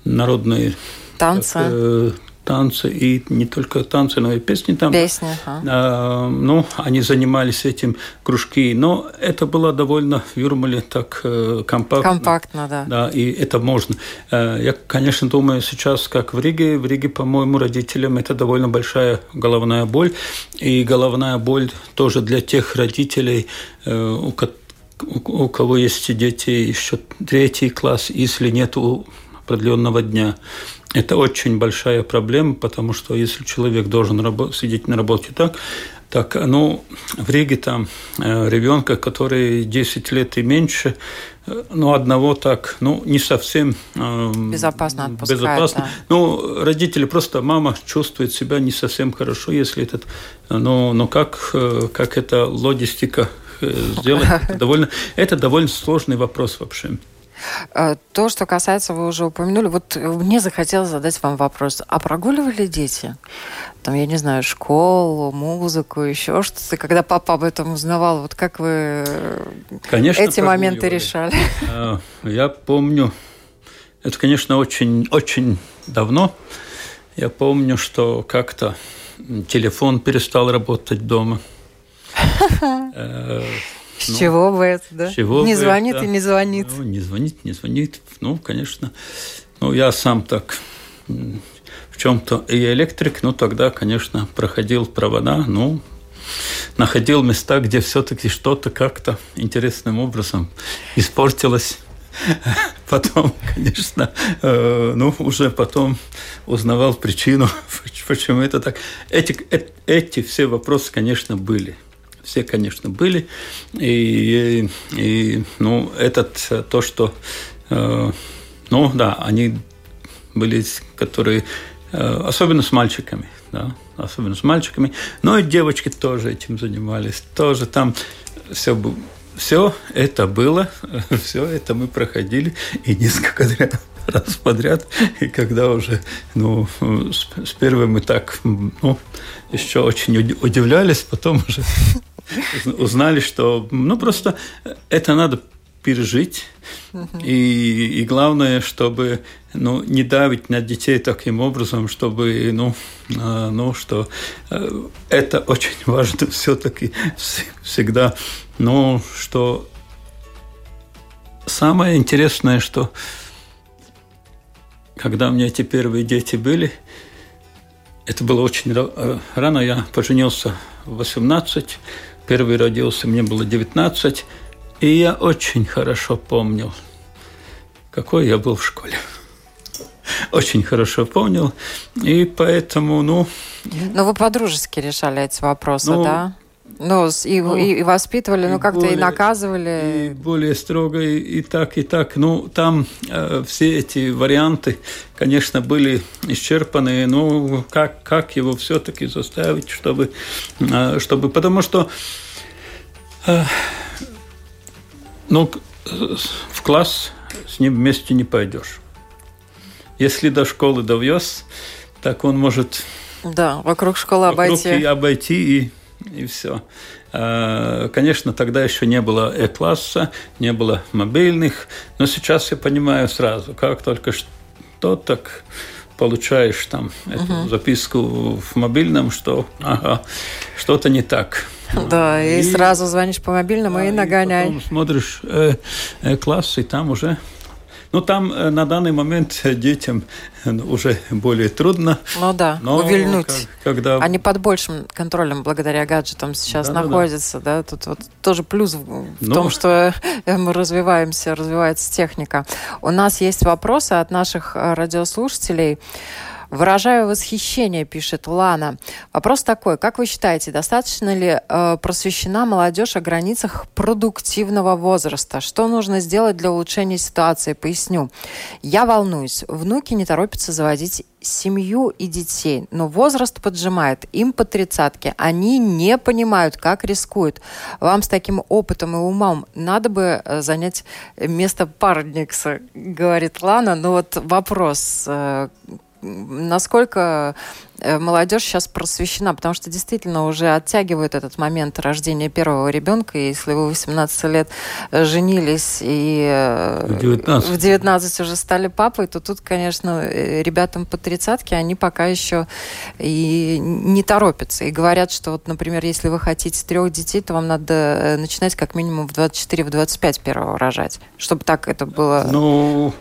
народные 0.04 0.73
танцы. 1.17 1.54
Так, 1.54 1.67
э, 1.71 2.12
танцы, 2.43 2.89
и 2.89 3.23
не 3.30 3.45
только 3.45 3.84
танцы, 3.84 4.19
но 4.19 4.34
и 4.34 4.39
песни 4.39 4.75
там. 4.75 4.91
Песни, 4.91 5.30
ага. 5.45 5.62
а, 5.67 6.30
Ну, 6.30 6.65
они 6.77 7.01
занимались 7.01 7.65
этим, 7.65 7.95
кружки, 8.23 8.73
но 8.73 9.06
это 9.21 9.45
было 9.45 9.73
довольно 9.73 10.23
в 10.36 10.39
Юрмале 10.39 10.82
так 10.82 11.21
э, 11.23 11.63
компактно. 11.65 12.10
Компактно, 12.10 12.67
да. 12.67 12.86
Да, 12.88 13.10
и 13.10 13.32
это 13.32 13.60
можно. 13.60 13.95
Э, 14.32 14.58
я, 14.62 14.73
конечно, 14.88 15.30
думаю 15.30 15.62
сейчас, 15.62 16.08
как 16.08 16.34
в 16.34 16.39
Риге. 16.39 16.77
В 16.77 16.86
Риге, 16.86 17.10
по-моему, 17.10 17.58
родителям 17.58 18.17
это 18.17 18.34
довольно 18.34 18.67
большая 18.67 19.19
головная 19.34 19.86
боль. 19.86 20.12
И 20.58 20.84
головная 20.84 21.38
боль 21.38 21.71
тоже 21.95 22.21
для 22.21 22.41
тех 22.41 22.75
родителей, 22.75 23.47
э, 23.86 24.17
у 24.27 24.32
у 25.03 25.49
кого 25.49 25.77
есть 25.77 26.15
дети 26.15 26.49
еще 26.49 26.99
третий 27.25 27.69
класс, 27.69 28.09
если 28.09 28.49
нет 28.49 28.75
определенного 29.45 30.01
дня. 30.01 30.35
Это 30.93 31.15
очень 31.17 31.57
большая 31.57 32.03
проблема, 32.03 32.53
потому 32.53 32.93
что 32.93 33.15
если 33.15 33.43
человек 33.43 33.87
должен 33.87 34.51
сидеть 34.53 34.87
на 34.87 34.97
работе 34.97 35.29
так, 35.33 35.57
Так, 36.11 36.35
ну, 36.35 36.83
в 37.17 37.29
Риге 37.29 37.55
там 37.55 37.87
э, 38.19 38.49
ребенка, 38.49 38.97
который 38.97 39.63
10 39.63 40.11
лет 40.11 40.37
и 40.37 40.43
меньше, 40.43 40.95
э, 41.47 41.63
ну, 41.69 41.93
одного 41.93 42.35
так, 42.35 42.75
ну, 42.81 43.01
не 43.05 43.17
совсем 43.17 43.75
э, 43.95 44.31
безопасно 44.51 45.05
отпускать. 45.05 45.37
Безопасно. 45.37 45.79
Да. 45.79 45.89
Ну, 46.09 46.63
родители 46.65 47.05
просто, 47.05 47.41
мама 47.41 47.77
чувствует 47.85 48.33
себя 48.33 48.59
не 48.59 48.71
совсем 48.71 49.13
хорошо, 49.13 49.53
если 49.53 49.83
этот, 49.83 50.05
ну, 50.49 50.91
ну 50.91 51.07
как, 51.07 51.51
э, 51.53 51.87
как 51.93 52.17
это 52.17 52.45
логистика 52.45 53.29
сделать, 53.62 54.28
это 54.50 54.58
довольно, 54.58 54.89
это 55.15 55.36
довольно 55.36 55.67
сложный 55.67 56.17
вопрос 56.17 56.60
вообще. 56.60 56.97
Э, 57.74 57.95
то, 58.13 58.30
что 58.30 58.45
касается, 58.45 58.93
вы 58.93 59.08
уже 59.08 59.26
упомянули, 59.26 59.67
вот 59.67 59.95
мне 59.95 60.39
захотелось 60.39 60.89
задать 60.89 61.21
вам 61.24 61.36
вопрос. 61.38 61.82
А 61.88 62.00
прогуливали 62.00 62.67
дети? 62.67 63.15
Там, 63.84 63.95
я 63.95 64.06
не 64.06 64.17
знаю, 64.17 64.43
школу, 64.43 65.32
музыку, 65.32 66.02
еще 66.02 66.43
что-то. 66.43 66.78
Когда 66.78 67.04
папа 67.04 67.34
об 67.34 67.43
этом 67.43 67.74
узнавал, 67.74 68.21
вот 68.21 68.36
как 68.36 68.60
вы 68.60 69.06
конечно, 69.89 70.21
эти 70.21 70.41
моменты 70.41 70.89
решали? 70.89 71.34
Э, 71.67 71.97
я 72.24 72.50
помню, 72.50 73.12
это, 74.04 74.17
конечно, 74.17 74.58
очень, 74.58 75.08
очень 75.12 75.58
давно. 75.88 76.36
Я 77.15 77.30
помню, 77.30 77.78
что 77.78 78.24
как-то 78.24 78.76
телефон 79.47 80.00
перестал 80.00 80.52
работать 80.52 81.06
дома. 81.06 81.39
Э, 82.93 83.43
с 83.97 84.10
ну, 84.10 84.17
чего 84.17 84.52
бы 84.52 84.63
это, 84.65 84.86
да? 84.91 85.12
Чего 85.12 85.45
не 85.45 85.56
звонит 85.56 85.95
это? 85.95 86.06
и 86.06 86.08
не 86.08 86.19
звонит. 86.19 86.67
Ну, 86.76 86.84
не 86.84 87.00
звонит, 87.00 87.43
не 87.45 87.54
звонит. 87.54 88.02
Ну, 88.19 88.38
конечно. 88.38 88.91
Ну, 89.60 89.74
я 89.74 89.91
сам 89.91 90.24
так 90.24 90.58
в 91.08 91.97
чем-то 91.97 92.45
и 92.47 92.58
электрик, 92.58 93.21
ну, 93.21 93.32
тогда, 93.32 93.69
конечно, 93.69 94.28
проходил 94.36 94.86
провода, 94.88 95.38
ну, 95.47 95.82
находил 96.78 97.21
места, 97.21 97.60
где 97.60 97.80
все-таки 97.80 98.28
что-то 98.28 98.71
как-то 98.71 99.19
интересным 99.36 100.00
образом 100.00 100.50
испортилось. 100.95 101.78
Потом, 102.89 103.34
конечно, 103.56 104.12
э, 104.41 104.93
ну, 104.95 105.15
уже 105.19 105.50
потом 105.50 105.97
узнавал 106.45 106.93
причину, 106.93 107.47
почему 108.08 108.41
это 108.41 108.60
так. 108.60 108.76
Эти, 109.10 109.47
э, 109.50 109.67
эти 109.86 110.21
все 110.21 110.45
вопросы, 110.47 110.91
конечно, 110.91 111.38
были 111.38 111.78
все, 112.31 112.43
конечно, 112.45 112.89
были. 112.89 113.27
И, 113.73 114.69
и 114.91 115.43
ну, 115.59 115.91
этот, 115.99 116.49
то, 116.69 116.81
что, 116.81 117.13
э, 117.69 118.11
ну, 118.69 118.91
да, 118.93 119.15
они 119.15 119.57
были, 120.33 120.63
которые, 120.95 121.43
э, 121.91 122.21
особенно 122.25 122.61
с 122.61 122.71
мальчиками, 122.71 123.27
да, 123.51 123.75
особенно 123.97 124.35
с 124.35 124.45
мальчиками, 124.45 124.93
но 125.23 125.39
и 125.39 125.43
девочки 125.43 125.89
тоже 125.89 126.31
этим 126.31 126.57
занимались, 126.57 127.21
тоже 127.35 127.65
там 127.65 127.93
все 128.49 128.75
было 128.75 128.95
все 129.35 129.73
это 129.93 130.27
было, 130.27 130.69
все 131.23 131.45
это 131.45 131.73
мы 131.73 131.87
проходили, 131.87 132.53
и 132.85 132.95
несколько 132.95 133.47
раз 134.07 134.35
подряд, 134.35 134.87
и 135.19 135.27
когда 135.27 135.69
уже, 135.69 136.01
ну, 136.35 136.67
с, 136.79 137.27
с 137.45 137.53
первым 137.53 137.93
мы 137.93 138.01
так, 138.01 138.39
ну, 138.43 138.99
еще 139.51 139.81
очень 139.81 140.17
удивлялись, 140.41 140.99
потом 140.99 141.43
уже 141.47 141.63
узнали, 142.77 143.19
что, 143.19 143.67
ну, 143.71 143.97
просто 143.97 144.37
это 144.89 145.15
надо 145.15 145.41
пережить. 145.83 146.45
И, 147.23 148.01
и 148.01 148.03
главное, 148.05 148.61
чтобы 148.61 149.21
ну, 149.53 149.83
не 149.83 150.03
давить 150.03 150.49
на 150.49 150.61
детей 150.61 150.99
таким 150.99 151.39
образом, 151.39 151.87
чтобы, 151.87 152.51
ну, 152.53 152.75
а, 153.17 153.49
ну 153.49 153.73
что 153.73 154.07
э, 154.49 154.87
это 155.09 155.39
очень 155.39 155.71
важно 155.85 156.27
все-таки 156.31 156.91
всегда. 157.63 158.13
Ну, 158.59 159.01
что 159.17 159.67
самое 161.45 161.97
интересное, 161.97 162.59
что 162.59 162.91
когда 164.95 165.29
у 165.29 165.31
меня 165.31 165.47
эти 165.47 165.63
первые 165.63 166.03
дети 166.03 166.35
были, 166.35 166.71
это 168.05 168.23
было 168.23 168.41
очень 168.41 168.71
э, 168.75 169.19
рано, 169.35 169.59
я 169.59 169.85
поженился 169.93 170.55
в 170.85 170.97
18, 170.97 171.79
Первый 172.31 172.55
родился, 172.55 173.09
мне 173.09 173.23
было 173.23 173.43
19, 173.43 174.25
и 174.79 174.87
я 174.87 175.15
очень 175.15 175.65
хорошо 175.65 176.15
помнил, 176.15 176.73
какой 177.91 178.25
я 178.25 178.37
был 178.37 178.55
в 178.55 178.63
школе. 178.65 178.97
Очень 180.31 180.63
хорошо 180.63 181.05
помнил, 181.05 181.51
и 182.01 182.23
поэтому, 182.23 183.01
ну... 183.01 183.27
Но 183.65 184.05
вы 184.05 184.13
по-дружески 184.13 184.79
решали 184.79 185.21
эти 185.23 185.41
вопросы, 185.41 185.91
ну, 185.91 186.03
да? 186.05 186.37
Ну, 186.79 187.10
и, 187.25 187.41
ну, 187.41 187.55
и, 187.55 187.79
и 187.79 187.84
воспитывали, 187.84 188.47
ну, 188.47 188.60
как-то 188.60 188.86
и 188.86 188.95
наказывали. 188.95 190.10
И 190.12 190.13
более 190.13 190.55
строго, 190.55 190.99
и, 190.99 191.17
и 191.17 191.41
так, 191.41 191.77
и 191.77 191.84
так. 191.84 192.15
Ну, 192.15 192.47
там 192.47 192.86
э, 193.10 193.43
все 193.47 193.79
эти 193.79 194.10
варианты, 194.10 194.77
конечно, 195.15 195.62
были 195.62 196.01
исчерпаны. 196.27 197.07
Ну, 197.07 197.63
как, 197.69 198.03
как 198.03 198.36
его 198.36 198.55
все-таки 198.55 199.05
заставить, 199.07 199.69
чтобы, 199.69 200.12
э, 200.60 200.99
чтобы... 200.99 201.29
Потому 201.29 201.62
что... 201.62 201.89
Э, 203.25 203.43
ну, 205.29 205.49
в 206.51 206.62
класс 206.62 207.12
с 207.47 207.60
ним 207.60 207.75
вместе 207.75 208.13
не 208.13 208.23
пойдешь. 208.23 208.79
Если 209.99 210.29
до 210.29 210.45
школы 210.45 210.84
довез, 210.84 211.45
так 212.01 212.23
он 212.23 212.38
может... 212.38 212.84
Да, 213.23 213.57
вокруг 213.57 213.97
школы 213.97 214.27
обойти. 214.27 214.69
Вокруг 214.69 214.81
и 214.81 214.86
обойти 214.86 215.57
и 215.60 215.71
и 216.15 216.25
все. 216.25 216.63
А, 217.13 217.89
конечно, 217.89 218.33
тогда 218.33 218.63
еще 218.63 218.85
не 218.85 219.01
было 219.01 219.33
Э-класса, 219.35 220.11
не 220.39 220.53
было 220.53 220.83
мобильных, 220.91 221.67
но 221.99 222.05
сейчас 222.05 222.51
я 222.51 222.57
понимаю 222.57 223.07
сразу, 223.07 223.53
как 223.53 223.81
только 223.81 224.11
что 224.11 224.95
так 224.95 225.43
получаешь 225.97 226.65
там 226.65 226.91
эту 227.05 227.31
угу. 227.31 227.49
записку 227.49 228.01
в 228.37 228.55
мобильном, 228.55 229.11
что 229.11 229.45
ага, 229.59 230.01
что-то 230.57 230.89
не 230.89 231.03
так. 231.03 231.45
Да, 231.89 232.23
и, 232.23 232.39
и 232.39 232.43
сразу 232.43 232.87
звонишь 232.87 233.21
по 233.21 233.31
мобильному 233.31 233.77
да, 233.77 233.85
и 233.85 233.91
нагоняй. 233.91 234.45
И 234.45 234.47
потом 234.47 234.61
смотришь 234.61 235.21
э, 235.23 235.55
э, 236.01 236.17
класс, 236.17 236.57
и 236.57 236.63
там 236.63 236.89
уже 236.89 237.17
ну, 237.91 238.01
там 238.01 238.32
э, 238.32 238.49
на 238.49 238.65
данный 238.65 238.91
момент 238.91 239.41
детям 239.43 240.04
э, 240.45 240.51
уже 240.51 240.97
более 241.10 241.49
трудно. 241.49 241.99
Ну 242.19 242.34
да, 242.34 242.60
но 242.62 242.77
увильнуть. 242.77 243.47
Когда... 243.63 243.97
Они 243.97 244.17
под 244.17 244.39
большим 244.39 244.86
контролем 244.93 245.43
благодаря 245.43 245.86
гаджетам 245.86 246.34
сейчас 246.34 246.67
да, 246.67 246.82
находятся. 246.82 247.39
Да, 247.39 247.58
да. 247.58 247.63
Тут 247.63 247.86
вот 247.88 247.99
тоже 248.21 248.43
плюс 248.43 248.75
в 248.75 249.06
ну... 249.19 249.34
том, 249.34 249.49
что 249.49 249.93
э, 250.25 250.38
мы 250.38 250.54
развиваемся, 250.54 251.36
развивается 251.36 251.91
техника. 251.91 252.45
У 252.82 252.91
нас 252.91 253.21
есть 253.21 253.43
вопросы 253.43 253.93
от 253.93 254.10
наших 254.10 254.56
радиослушателей. 254.56 255.77
Выражаю 256.51 257.07
восхищение, 257.07 257.85
пишет 257.85 258.27
Лана. 258.27 258.77
Вопрос 259.13 259.41
такой, 259.41 259.77
как 259.77 259.97
вы 259.97 260.05
считаете, 260.05 260.51
достаточно 260.51 261.15
ли 261.15 261.39
э, 261.47 261.77
просвещена 261.81 262.45
молодежь 262.45 262.97
о 262.97 262.99
границах 262.99 263.69
продуктивного 263.69 264.75
возраста? 264.75 265.39
Что 265.39 265.69
нужно 265.69 266.01
сделать 266.01 266.35
для 266.35 266.51
улучшения 266.51 266.97
ситуации? 266.97 267.53
Поясню. 267.53 268.11
Я 268.61 268.85
волнуюсь. 268.85 269.45
Внуки 269.47 269.93
не 269.93 270.05
торопятся 270.05 270.51
заводить 270.51 271.05
семью 271.21 271.87
и 271.87 272.07
детей, 272.07 272.67
но 272.69 272.89
возраст 272.89 273.41
поджимает, 273.41 274.05
им 274.11 274.33
по 274.33 274.43
тридцатке, 274.43 275.13
они 275.17 275.57
не 275.57 275.97
понимают, 275.97 276.57
как 276.57 276.83
рискуют. 276.83 277.39
Вам 277.79 278.01
с 278.01 278.09
таким 278.09 278.43
опытом 278.49 278.95
и 278.95 278.99
умом 278.99 279.45
надо 279.55 279.87
бы 279.87 280.21
э, 280.25 280.41
занять 280.41 280.83
место 281.15 281.65
парникса, 281.65 282.59
говорит 282.73 283.41
Лана. 283.41 283.75
Но 283.75 283.91
вот 283.91 284.17
вопрос, 284.17 285.05
э, 285.07 285.47
насколько 286.01 287.35
молодежь 287.99 288.43
сейчас 288.43 288.67
просвещена, 288.67 289.33
потому 289.35 289.53
что 289.53 289.69
действительно 289.69 290.25
уже 290.25 290.53
оттягивают 290.53 291.15
этот 291.15 291.37
момент 291.37 291.79
рождения 291.79 292.29
первого 292.29 292.69
ребенка. 292.69 293.17
И 293.17 293.27
если 293.27 293.53
вы 293.53 293.67
18 293.67 294.23
лет 294.25 294.49
э, 294.91 295.05
женились 295.05 295.79
и 295.81 296.27
э, 296.29 296.85
в 296.87 296.99
19. 296.99 297.49
в 297.49 297.57
19 297.57 298.19
уже 298.19 298.35
стали 298.35 298.67
папой, 298.67 299.07
то 299.07 299.19
тут, 299.19 299.41
конечно, 299.41 300.07
ребятам 300.09 300.85
по 300.85 300.97
тридцатке, 300.97 301.55
они 301.55 301.75
пока 301.75 302.05
еще 302.07 302.47
и 302.99 303.57
не 303.59 304.03
торопятся. 304.03 304.65
И 304.65 304.71
говорят, 304.71 305.11
что 305.11 305.31
вот, 305.31 305.47
например, 305.47 305.83
если 305.85 306.09
вы 306.09 306.19
хотите 306.19 306.65
трех 306.65 306.91
детей, 306.91 307.21
то 307.21 307.33
вам 307.33 307.47
надо 307.47 308.15
начинать 308.19 308.55
как 308.55 308.75
минимум 308.75 309.07
в 309.07 309.11
24-25 309.11 310.13
в 310.13 310.19
первого 310.19 310.57
рожать, 310.57 310.99
чтобы 311.17 311.43
так 311.43 311.67
это 311.67 311.85
было. 311.85 312.27
Ну, 312.29 312.93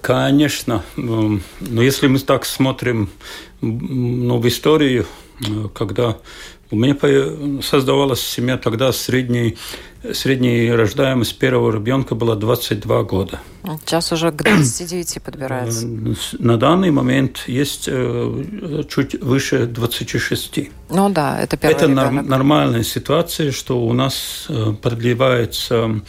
конечно. 0.00 0.82
Но 0.96 1.40
если 1.60 2.06
мы 2.06 2.18
так 2.18 2.44
смотрим 2.44 3.10
ну, 3.62 4.38
в 4.38 4.48
историю, 4.48 5.06
когда 5.74 6.18
У 6.72 6.76
меня 6.76 6.96
создавалась 7.62 8.22
семья 8.22 8.56
тогда 8.56 8.92
средней, 8.92 9.58
средняя 10.12 10.76
рождаемость 10.76 11.38
первого 11.38 11.72
ребенка 11.72 12.14
была 12.14 12.34
22 12.34 13.02
года. 13.04 13.40
Сейчас 13.84 14.10
уже 14.12 14.32
к 14.32 14.42
29 14.42 15.22
подбирается. 15.22 15.86
Э, 15.86 16.14
на 16.38 16.56
данный 16.56 16.90
момент 16.90 17.44
есть 17.46 17.84
э, 17.86 18.82
чуть 18.88 19.14
выше 19.22 19.66
26. 19.66 20.70
Ну 20.90 21.10
да, 21.10 21.40
это 21.40 21.56
первый 21.56 21.76
Это 21.76 21.86
ребенок. 21.86 22.26
нормальная 22.26 22.82
ситуация, 22.82 23.52
что 23.52 23.80
у 23.80 23.92
нас 23.92 24.46
э, 24.48 24.74
продлевается 24.82 26.02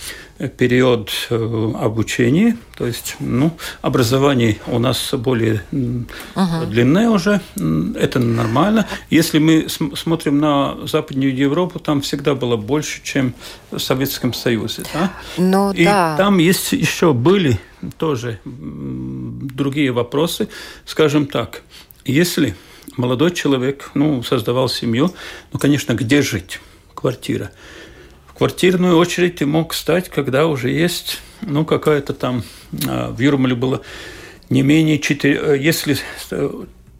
период 0.57 1.11
обучения, 1.30 2.57
то 2.76 2.88
есть 2.88 3.15
ну, 3.20 3.51
образование 3.82 4.57
у 4.68 4.80
нас 4.80 5.13
более 5.13 5.63
угу. 5.72 6.65
длинное 6.68 7.09
уже, 7.09 7.39
это 7.55 8.20
нормально. 8.20 8.88
Если 9.09 9.38
мы 9.38 9.68
смотрим 9.70 10.39
на 10.39 10.76
Западную 10.86 11.34
Европу, 11.34 11.80
там 11.80 12.01
всегда 12.01 12.34
было 12.34 12.57
больше, 12.57 13.01
чем 13.03 13.36
в 13.84 13.86
Советском 13.86 14.34
Союзе. 14.34 14.84
Да? 14.93 15.13
Ну, 15.38 15.71
И 15.73 15.84
да. 15.84 16.15
там 16.17 16.38
есть 16.38 16.71
еще 16.71 17.13
были 17.13 17.59
тоже 17.97 18.39
другие 18.45 19.91
вопросы. 19.91 20.47
Скажем 20.86 21.27
так, 21.27 21.61
если 22.05 22.55
молодой 22.95 23.31
человек 23.31 23.91
ну, 23.93 24.23
создавал 24.23 24.69
семью, 24.69 25.13
ну, 25.51 25.59
конечно, 25.59 25.93
где 25.93 26.21
жить? 26.21 26.59
Квартира. 26.95 27.51
В 28.27 28.34
квартирную 28.34 28.97
очередь 28.97 29.36
ты 29.36 29.45
мог 29.45 29.73
стать, 29.73 30.09
когда 30.09 30.47
уже 30.47 30.69
есть 30.69 31.19
ну, 31.41 31.65
какая-то 31.65 32.13
там... 32.13 32.43
А, 32.88 33.11
в 33.11 33.19
Юрмале 33.19 33.55
было 33.55 33.81
не 34.49 34.61
менее 34.61 34.99
4... 34.99 35.39
Э, 35.41 35.57
если 35.59 35.97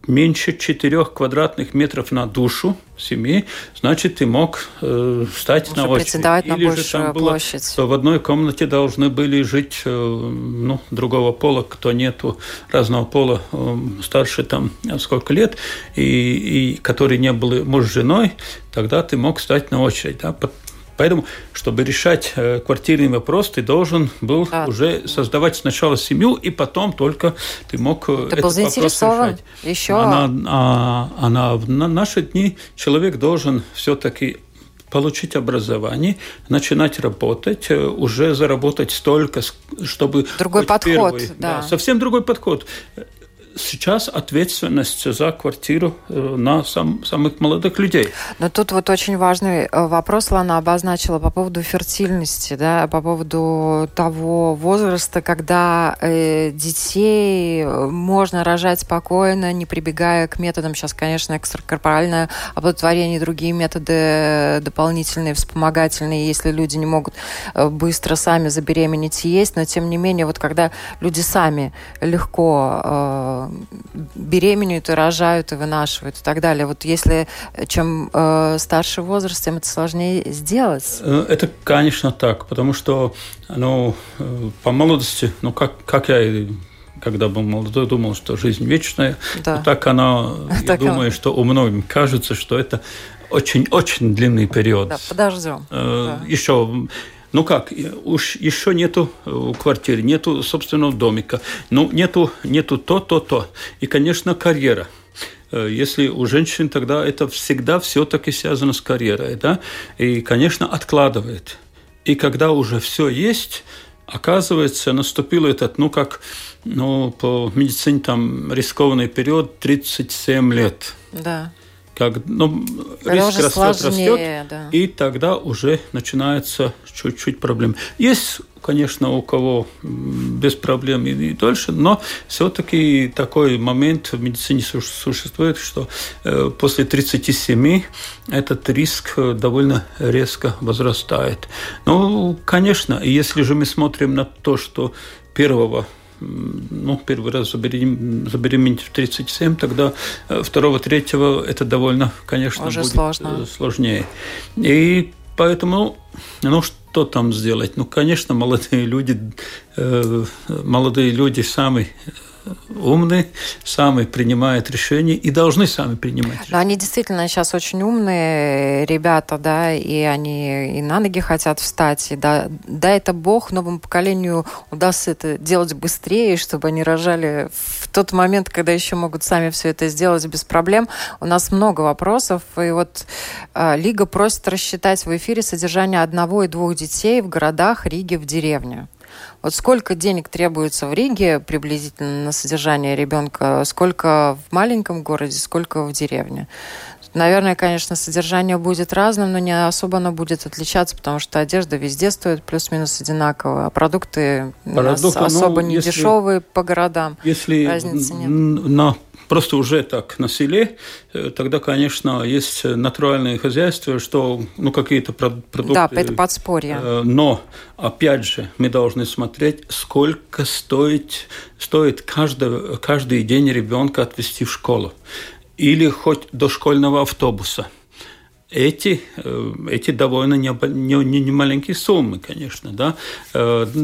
меньше 0.08 0.58
4 0.58 1.06
квадратных 1.06 1.74
метров 1.74 2.12
на 2.12 2.26
душу 2.26 2.78
семьи, 2.98 3.46
значит, 3.80 4.16
ты 4.16 4.26
мог 4.26 4.70
э, 4.82 5.26
стать 5.36 5.76
на 5.76 5.88
очередь. 5.88 6.24
на 6.46 6.56
Или 6.56 6.70
же 6.76 6.84
там 6.92 7.14
было, 7.14 7.30
площадь. 7.30 7.66
что 7.66 7.88
в 7.88 7.94
одной 7.94 8.20
комнате 8.20 8.66
должны 8.66 9.10
были 9.10 9.42
жить 9.42 9.82
э, 9.86 9.90
ну, 9.90 10.80
другого 10.92 11.32
пола, 11.32 11.64
кто 11.64 11.92
нету 11.92 12.38
разного 12.72 13.06
пола, 13.06 13.42
э, 13.52 13.78
старше 14.04 14.44
там 14.44 14.72
сколько 15.00 15.34
лет, 15.34 15.58
и, 15.96 16.04
и 16.04 16.76
который 16.76 17.18
не 17.18 17.34
был 17.34 17.64
муж 17.66 17.86
с 17.86 17.94
женой, 17.94 18.34
тогда 18.72 19.04
ты 19.04 19.18
мог 19.18 19.40
стать 19.40 19.72
на 19.72 19.82
очередь. 19.82 20.20
Да? 20.20 20.36
Поэтому, 20.98 21.26
чтобы 21.54 21.84
решать 21.84 22.34
э, 22.36 22.60
квартирный 22.60 23.08
вопрос, 23.08 23.50
ты 23.50 23.62
должен 23.62 24.10
был 24.22 24.48
да. 24.48 24.66
уже 24.66 25.08
создавать 25.08 25.56
сначала 25.56 25.98
семью, 25.98 26.36
и 26.36 26.50
потом 26.50 26.94
только 26.94 27.36
ты 27.70 27.78
мог 27.78 28.08
э, 28.10 28.16
ты 28.16 28.24
этот 28.28 28.42
был 28.42 28.50
заинтересован 28.50 29.32
решать. 29.32 29.44
Еще... 29.64 29.94
Она, 29.94 30.30
а, 30.48 31.10
она, 31.20 31.56
на 31.68 31.88
наши 31.88 32.22
дни 32.22 32.58
человек 32.76 33.18
должен 33.18 33.64
все-таки 33.74 34.38
получить 34.92 35.36
образование, 35.36 36.18
начинать 36.50 37.00
работать, 37.00 37.72
э, 37.72 37.78
уже 37.78 38.36
заработать 38.36 38.92
столько, 38.92 39.42
чтобы... 39.84 40.28
Другой 40.38 40.64
подход, 40.66 40.94
первый, 40.94 41.28
да. 41.40 41.62
да. 41.62 41.62
Совсем 41.64 41.98
другой 41.98 42.22
подход 42.22 42.68
сейчас 43.56 44.08
ответственность 44.08 45.12
за 45.12 45.32
квартиру 45.32 45.96
э, 46.10 46.14
на 46.14 46.64
сам, 46.64 47.04
самых 47.04 47.40
молодых 47.40 47.80
людей. 47.80 48.10
Но 48.40 48.50
тут 48.50 48.72
вот 48.72 48.90
очень 48.90 49.18
важный 49.18 49.66
э, 49.66 49.88
вопрос 49.88 50.32
Лана 50.32 50.58
обозначила 50.58 51.20
по 51.20 51.30
поводу 51.30 51.62
фертильности, 51.62 52.56
да, 52.56 52.88
по 52.88 53.02
поводу 53.02 53.90
того 53.96 54.56
возраста, 54.56 55.22
когда 55.22 55.96
э, 56.02 56.52
детей 56.52 57.66
можно 57.66 58.44
рожать 58.44 58.82
спокойно, 58.82 59.54
не 59.54 59.66
прибегая 59.66 60.28
к 60.28 60.40
методам, 60.40 60.76
сейчас, 60.76 60.94
конечно, 60.94 61.38
экстракорпоральное 61.38 62.30
оплодотворение 62.56 63.20
другие 63.20 63.54
методы 63.54 64.60
дополнительные, 64.62 65.34
вспомогательные, 65.34 66.28
если 66.28 66.52
люди 66.52 66.78
не 66.78 66.86
могут 66.86 67.14
быстро 67.56 68.16
сами 68.16 68.48
забеременеть 68.48 69.26
и 69.26 69.30
есть, 69.30 69.56
но 69.56 69.66
тем 69.66 69.90
не 69.90 69.98
менее, 69.98 70.26
вот 70.26 70.40
когда 70.40 70.72
люди 71.00 71.22
сами 71.22 71.74
легко 72.02 73.43
э, 73.50 74.00
беременеют 74.16 74.90
и 74.90 74.94
рожают 74.94 75.52
и 75.52 75.56
вынашивают 75.56 76.18
и 76.18 76.24
так 76.24 76.42
далее. 76.42 76.66
Вот 76.66 76.86
если 76.86 77.28
э, 77.54 77.66
чем 77.66 78.10
э, 78.14 78.58
старше 78.60 79.02
возраст, 79.02 79.44
тем 79.44 79.58
это 79.58 79.68
сложнее 79.68 80.24
сделать. 80.32 81.00
Э, 81.02 81.26
это, 81.30 81.50
конечно, 81.64 82.12
так, 82.12 82.46
потому 82.48 82.74
что 82.74 83.14
ну, 83.50 83.96
э, 84.20 84.50
по 84.64 84.72
молодости, 84.72 85.32
ну, 85.42 85.52
как, 85.52 85.84
как 85.86 86.10
я 86.10 86.48
когда 87.02 87.28
был 87.28 87.42
молодой, 87.42 87.86
думал, 87.86 88.16
что 88.16 88.38
жизнь 88.38 88.64
вечная. 88.64 89.18
Да. 89.44 89.58
Но 89.58 89.64
так 89.64 89.86
она, 89.88 90.32
так 90.66 90.82
я 90.82 90.90
думаю, 90.90 91.12
что 91.12 91.34
у 91.34 91.44
многих 91.44 91.86
кажется, 91.88 92.34
что 92.34 92.58
это 92.58 92.82
очень-очень 93.30 94.16
длинный 94.16 94.48
период. 94.48 94.90
Да, 94.90 94.98
подождем. 95.10 95.66
Э, 95.70 96.18
да. 96.20 96.26
Еще 96.28 96.88
ну 97.34 97.44
как, 97.44 97.74
уж 98.06 98.36
еще 98.36 98.74
нету 98.74 99.12
э, 99.26 99.54
квартиры, 99.60 100.04
нету 100.04 100.44
собственного 100.44 100.94
домика, 100.94 101.42
ну 101.72 101.92
нету, 101.92 102.32
нету 102.44 102.78
то, 102.78 103.00
то, 103.00 103.20
то. 103.20 103.48
И, 103.82 103.88
конечно, 103.88 104.36
карьера. 104.36 104.88
Э, 105.52 105.68
если 105.70 106.08
у 106.08 106.26
женщин 106.28 106.70
тогда 106.70 107.06
это 107.06 107.28
всегда 107.28 107.80
все-таки 107.80 108.32
связано 108.32 108.72
с 108.72 108.82
карьерой, 108.82 109.36
да, 109.36 109.60
и, 109.98 110.22
конечно, 110.22 110.68
откладывает. 110.68 111.58
И 112.06 112.14
когда 112.14 112.52
уже 112.52 112.80
все 112.80 113.10
есть, 113.10 113.64
оказывается, 114.06 114.94
наступил 114.94 115.48
этот, 115.48 115.80
ну 115.80 115.90
как, 115.90 116.22
ну 116.66 117.12
по 117.12 117.52
медицине 117.56 118.00
там 118.00 118.54
рискованный 118.54 119.08
период 119.08 119.58
37 119.58 120.54
лет. 120.54 120.94
Да 121.12 121.52
как 121.96 122.26
ну, 122.26 122.66
риск 123.06 123.40
растет, 123.40 123.52
сложнее, 123.52 124.12
растет, 124.12 124.48
да. 124.50 124.70
и 124.72 124.88
тогда 124.88 125.36
уже 125.36 125.80
начинается 125.92 126.74
чуть-чуть 126.92 127.40
проблем. 127.40 127.76
Есть, 127.98 128.42
конечно, 128.62 129.12
у 129.12 129.22
кого 129.22 129.68
без 129.84 130.56
проблем 130.56 131.06
и, 131.06 131.12
и 131.12 131.34
дольше, 131.34 131.72
но 131.72 132.02
все-таки 132.28 133.12
такой 133.16 133.58
момент 133.58 134.12
в 134.12 134.22
медицине 134.22 134.62
существует, 134.62 135.58
что 135.58 135.88
э, 136.24 136.52
после 136.58 136.86
37 136.86 137.84
этот 138.30 138.70
риск 138.70 139.18
довольно 139.18 139.86
резко 140.00 140.56
возрастает. 140.62 141.48
Ну, 141.86 142.38
конечно, 142.46 143.00
если 143.04 143.44
же 143.44 143.56
мы 143.56 143.66
смотрим 143.66 144.16
на 144.16 144.26
то, 144.26 144.58
что 144.58 144.94
первого 145.34 145.86
ну, 146.70 147.02
первый 147.06 147.32
раз 147.32 147.52
заберем, 147.52 148.30
забеременеть 148.30 148.82
в 148.82 148.92
37, 148.92 149.56
тогда 149.56 149.94
э, 150.30 150.42
второго, 150.44 150.80
третьего 150.80 151.44
это 151.44 151.66
довольно, 151.66 152.12
конечно, 152.26 152.68
Уже 152.68 152.82
будет 152.82 152.92
сложно. 152.92 153.40
Э, 153.42 153.46
сложнее. 153.46 154.06
И 154.56 155.12
поэтому, 155.38 155.98
ну, 156.42 156.62
что 156.62 157.06
там 157.06 157.34
сделать? 157.34 157.78
Ну, 157.78 157.86
конечно, 157.86 158.34
молодые 158.34 158.86
люди, 158.86 159.20
э, 159.78 160.26
молодые 160.48 161.12
люди 161.12 161.42
самые 161.42 161.90
умные, 162.76 163.28
сами 163.64 164.04
принимают 164.04 164.70
решения 164.70 165.16
и 165.16 165.32
должны 165.32 165.68
сами 165.68 165.96
принимать 165.96 166.34
решения. 166.34 166.52
Но 166.52 166.58
они 166.58 166.76
действительно 166.76 167.28
сейчас 167.28 167.54
очень 167.54 167.82
умные 167.82 168.86
ребята, 168.86 169.38
да, 169.38 169.74
и 169.74 170.02
они 170.02 170.78
и 170.80 170.82
на 170.82 171.00
ноги 171.00 171.20
хотят 171.20 171.60
встать. 171.60 172.12
И 172.12 172.16
да, 172.16 172.48
да, 172.68 172.90
это 172.90 173.14
Бог 173.14 173.52
новому 173.52 173.80
поколению 173.80 174.46
удастся 174.72 175.12
это 175.12 175.38
делать 175.38 175.74
быстрее, 175.74 176.38
чтобы 176.38 176.70
они 176.70 176.84
рожали 176.84 177.50
в 177.52 177.88
тот 177.90 178.12
момент, 178.12 178.50
когда 178.50 178.72
еще 178.72 178.96
могут 178.96 179.24
сами 179.24 179.50
все 179.50 179.70
это 179.70 179.88
сделать 179.88 180.26
без 180.26 180.44
проблем. 180.44 180.90
У 181.20 181.26
нас 181.26 181.52
много 181.52 181.82
вопросов, 181.82 182.44
и 182.58 182.72
вот 182.72 183.06
э, 183.54 183.78
Лига 183.78 184.06
просит 184.06 184.48
рассчитать 184.48 185.06
в 185.06 185.16
эфире 185.16 185.42
содержание 185.42 186.02
одного 186.02 186.44
и 186.44 186.48
двух 186.48 186.76
детей 186.76 187.22
в 187.22 187.30
городах 187.30 187.86
Риги 187.86 188.16
в 188.16 188.26
деревню. 188.26 188.88
Вот 189.44 189.54
сколько 189.54 189.94
денег 189.94 190.30
требуется 190.30 190.88
в 190.88 190.94
Риге 190.94 191.42
приблизительно 191.42 192.24
на 192.24 192.32
содержание 192.32 192.96
ребенка, 192.96 193.64
сколько 193.66 194.38
в 194.48 194.54
маленьком 194.54 195.04
городе, 195.04 195.38
сколько 195.38 195.84
в 195.84 195.92
деревне? 195.92 196.48
Наверное, 197.14 197.54
конечно, 197.54 197.98
содержание 197.98 198.58
будет 198.58 198.94
разным, 198.94 199.34
но 199.34 199.40
не 199.40 199.68
особо 199.68 199.98
оно 199.98 200.14
будет 200.14 200.48
отличаться, 200.48 200.96
потому 200.96 201.20
что 201.20 201.40
одежда 201.40 201.76
везде 201.76 202.10
стоит 202.10 202.42
плюс-минус 202.42 203.02
одинаково, 203.02 203.66
а 203.66 203.70
продукты 203.70 204.54
у 204.66 204.82
нас 204.82 205.04
ну, 205.04 205.10
особо 205.10 205.62
ну, 205.62 205.68
не 205.68 205.76
если, 205.76 205.92
дешевые 205.92 206.40
по 206.40 206.64
городам. 206.64 207.18
Если 207.26 207.66
разницы 207.66 208.14
нет. 208.14 208.30
на 208.30 208.96
просто 209.28 209.58
уже 209.58 209.84
так 209.84 210.20
на 210.20 210.28
селе, 210.28 210.78
э, 211.14 211.32
тогда, 211.36 211.60
конечно, 211.60 212.24
есть 212.24 212.64
натуральное 212.64 213.38
хозяйство, 213.38 214.00
что 214.00 214.44
ну, 214.58 214.72
какие-то 214.72 215.14
продукты... 215.14 215.74
Да, 215.74 215.90
это 215.92 216.14
подспорье. 216.14 216.80
Э, 216.82 217.02
но, 217.04 217.42
опять 217.78 218.26
же, 218.26 218.50
мы 218.58 218.70
должны 218.70 219.06
смотреть, 219.06 219.64
сколько 219.70 220.46
стоит, 220.46 221.28
стоит 221.58 222.02
каждый, 222.02 222.78
каждый 222.78 223.24
день 223.24 223.50
ребенка 223.50 224.04
отвезти 224.04 224.46
в 224.46 224.52
школу 224.52 224.94
или 225.58 225.88
хоть 225.88 226.28
до 226.32 226.50
школьного 226.50 227.02
автобуса. 227.02 227.68
Эти, 228.54 229.02
эти 229.70 229.92
довольно 229.92 230.36
не, 230.36 230.50
не, 231.04 231.20
не 231.20 231.32
маленькие 231.32 231.76
суммы, 231.76 232.20
конечно, 232.20 232.72
да. 232.72 232.96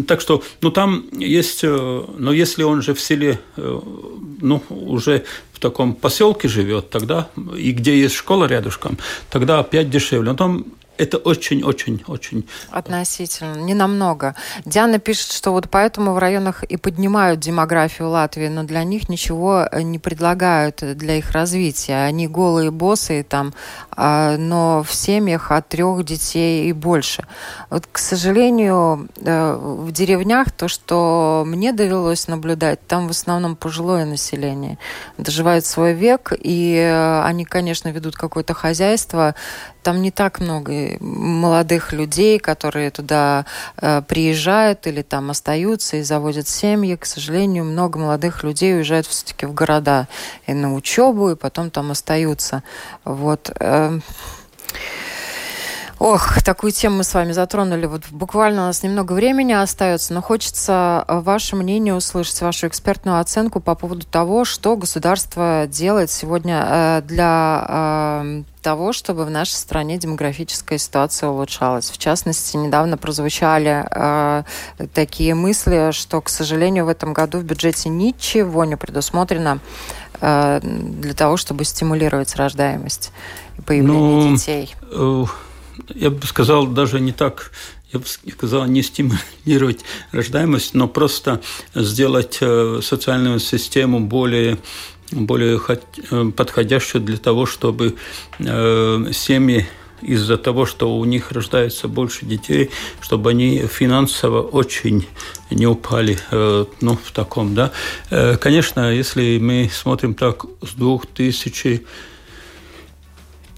Так 0.08 0.22
что, 0.22 0.44
ну, 0.62 0.72
там 0.72 1.06
есть, 1.12 1.64
но 1.64 2.32
если 2.32 2.64
он 2.64 2.82
же 2.82 2.94
в 2.94 3.02
селе, 3.02 3.40
ну, 3.56 4.64
уже 4.70 5.24
в 5.54 5.60
таком 5.60 5.94
поселке 5.94 6.48
живет, 6.48 6.90
тогда, 6.90 7.30
и 7.58 7.72
где 7.72 8.00
есть 8.00 8.16
школа 8.16 8.46
рядышком, 8.46 8.98
тогда 9.30 9.60
опять 9.60 9.90
дешевле. 9.90 10.32
Но 10.32 10.38
там 10.38 10.66
это 11.00 11.18
очень-очень-очень... 11.18 12.46
Относительно, 12.72 13.56
не 13.56 13.74
намного. 13.74 14.36
Диана 14.66 15.00
пишет, 15.00 15.32
что 15.32 15.52
вот 15.52 15.70
поэтому 15.70 16.14
в 16.14 16.18
районах 16.18 16.64
и 16.64 16.76
поднимают 16.76 17.40
демографию 17.40 18.10
Латвии, 18.10 18.50
но 18.50 18.64
для 18.64 18.84
них 18.84 19.08
ничего 19.08 19.66
э, 19.72 19.82
не 19.82 19.98
предлагают 19.98 20.84
для 20.98 21.16
их 21.16 21.32
развития. 21.32 22.04
Они 22.04 22.28
голые 22.28 22.72
боссы 22.72 23.26
там, 23.28 23.54
а, 23.92 24.36
но 24.38 24.84
в 24.84 24.94
семьях 24.94 25.52
от 25.52 25.70
трех 25.70 26.04
детей 26.04 26.70
и 26.70 26.74
больше. 26.74 27.24
Вот, 27.70 27.88
к 27.90 27.98
сожалению, 27.98 29.08
э, 29.22 29.56
в 29.56 29.92
деревнях 29.94 30.52
то, 30.52 30.68
что 30.68 31.44
мне 31.48 31.72
довелось 31.72 32.28
наблюдать, 32.28 32.86
там 32.88 33.08
в 33.08 33.12
основном 33.12 33.56
пожилое 33.56 34.04
население. 34.06 34.78
Доживает 35.18 35.66
свой 35.66 35.94
век, 35.94 36.34
и 36.38 36.76
э, 36.76 37.22
они, 37.24 37.46
конечно, 37.46 37.88
ведут 37.88 38.16
какое-то 38.18 38.54
хозяйство, 38.54 39.34
там 39.82 40.02
не 40.02 40.12
так 40.12 40.40
много 40.40 40.89
молодых 41.00 41.94
людей, 41.94 42.40
которые 42.40 42.90
туда 42.92 43.46
э, 43.78 44.02
приезжают 44.08 44.88
или 44.88 45.02
там 45.02 45.30
остаются 45.30 45.98
и 45.98 46.04
заводят 46.04 46.48
семьи. 46.48 46.96
К 46.96 47.06
сожалению, 47.06 47.66
много 47.66 48.00
молодых 48.00 48.44
людей 48.44 48.76
уезжают 48.76 49.08
все-таки 49.08 49.46
в 49.46 49.54
города 49.54 50.08
и 50.48 50.54
на 50.54 50.74
учебу, 50.74 51.32
и 51.32 51.36
потом 51.36 51.70
там 51.72 51.92
остаются. 51.92 52.64
Вот. 53.04 53.52
Э, 53.60 54.00
Ох, 56.00 56.42
такую 56.44 56.72
тему 56.72 56.98
мы 56.98 57.04
с 57.04 57.14
вами 57.14 57.34
затронули. 57.34 57.86
Вот 57.86 58.04
буквально 58.10 58.62
у 58.62 58.66
нас 58.68 58.84
немного 58.84 59.12
времени 59.12 59.52
остается, 59.52 60.14
но 60.14 60.22
хочется 60.22 61.04
э, 61.06 61.20
ваше 61.20 61.58
мнение 61.58 61.94
услышать, 61.94 62.40
вашу 62.40 62.68
экспертную 62.68 63.20
оценку 63.20 63.60
по 63.60 63.76
поводу 63.76 64.06
того, 64.06 64.46
что 64.46 64.78
государство 64.78 65.68
делает 65.68 66.10
сегодня 66.10 66.66
э, 66.66 67.02
для 67.04 67.66
э, 67.68 68.44
того, 68.62 68.94
чтобы 68.94 69.26
в 69.26 69.30
нашей 69.30 69.56
стране 69.56 69.98
демографическая 69.98 70.78
ситуация 70.78 71.28
улучшалась. 71.28 71.90
В 71.90 71.98
частности, 71.98 72.56
недавно 72.56 72.96
прозвучали 72.96 73.86
э, 73.92 74.44
такие 74.94 75.36
мысли, 75.36 75.92
что, 75.92 76.22
к 76.22 76.30
сожалению, 76.30 76.86
в 76.86 76.90
этом 76.90 77.12
году 77.12 77.40
в 77.40 77.44
бюджете 77.44 77.90
ничего 77.90 78.64
не 78.64 78.78
предусмотрено 78.78 79.60
э, 80.22 80.62
для 80.64 81.14
того, 81.14 81.36
чтобы 81.36 81.66
стимулировать 81.66 82.34
рождаемость 82.38 83.12
и 83.58 83.62
появление 83.62 84.30
ну, 84.30 84.38
детей. 84.38 84.74
Э 84.94 85.26
я 85.96 86.10
бы 86.10 86.26
сказал, 86.26 86.68
даже 86.68 87.00
не 87.00 87.12
так, 87.12 87.52
я 87.92 88.00
бы 88.00 88.06
сказал, 88.06 88.66
не 88.66 88.84
стимулировать 88.84 89.80
рождаемость, 90.12 90.74
но 90.74 90.88
просто 90.88 91.42
сделать 91.74 92.38
э, 92.42 92.80
социальную 92.84 93.40
систему 93.40 94.00
более 94.00 94.58
более 95.12 95.60
э, 95.68 96.32
подходящую 96.36 97.04
для 97.04 97.18
того, 97.18 97.48
чтобы 97.48 97.96
э, 98.38 99.12
семьи 99.12 99.68
из-за 100.02 100.38
того, 100.38 100.66
что 100.66 100.98
у 100.98 101.04
них 101.04 101.32
рождается 101.32 101.88
больше 101.88 102.26
детей, 102.26 102.70
чтобы 103.02 103.32
они 103.32 103.66
финансово 103.68 104.42
очень 104.42 105.06
не 105.50 105.68
упали 105.68 106.18
ну, 106.32 106.98
в 107.04 107.12
таком. 107.12 107.54
Да. 107.54 107.74
Конечно, 108.40 108.94
если 108.94 109.40
мы 109.40 109.70
смотрим 109.70 110.14
так 110.14 110.46
с 110.62 110.74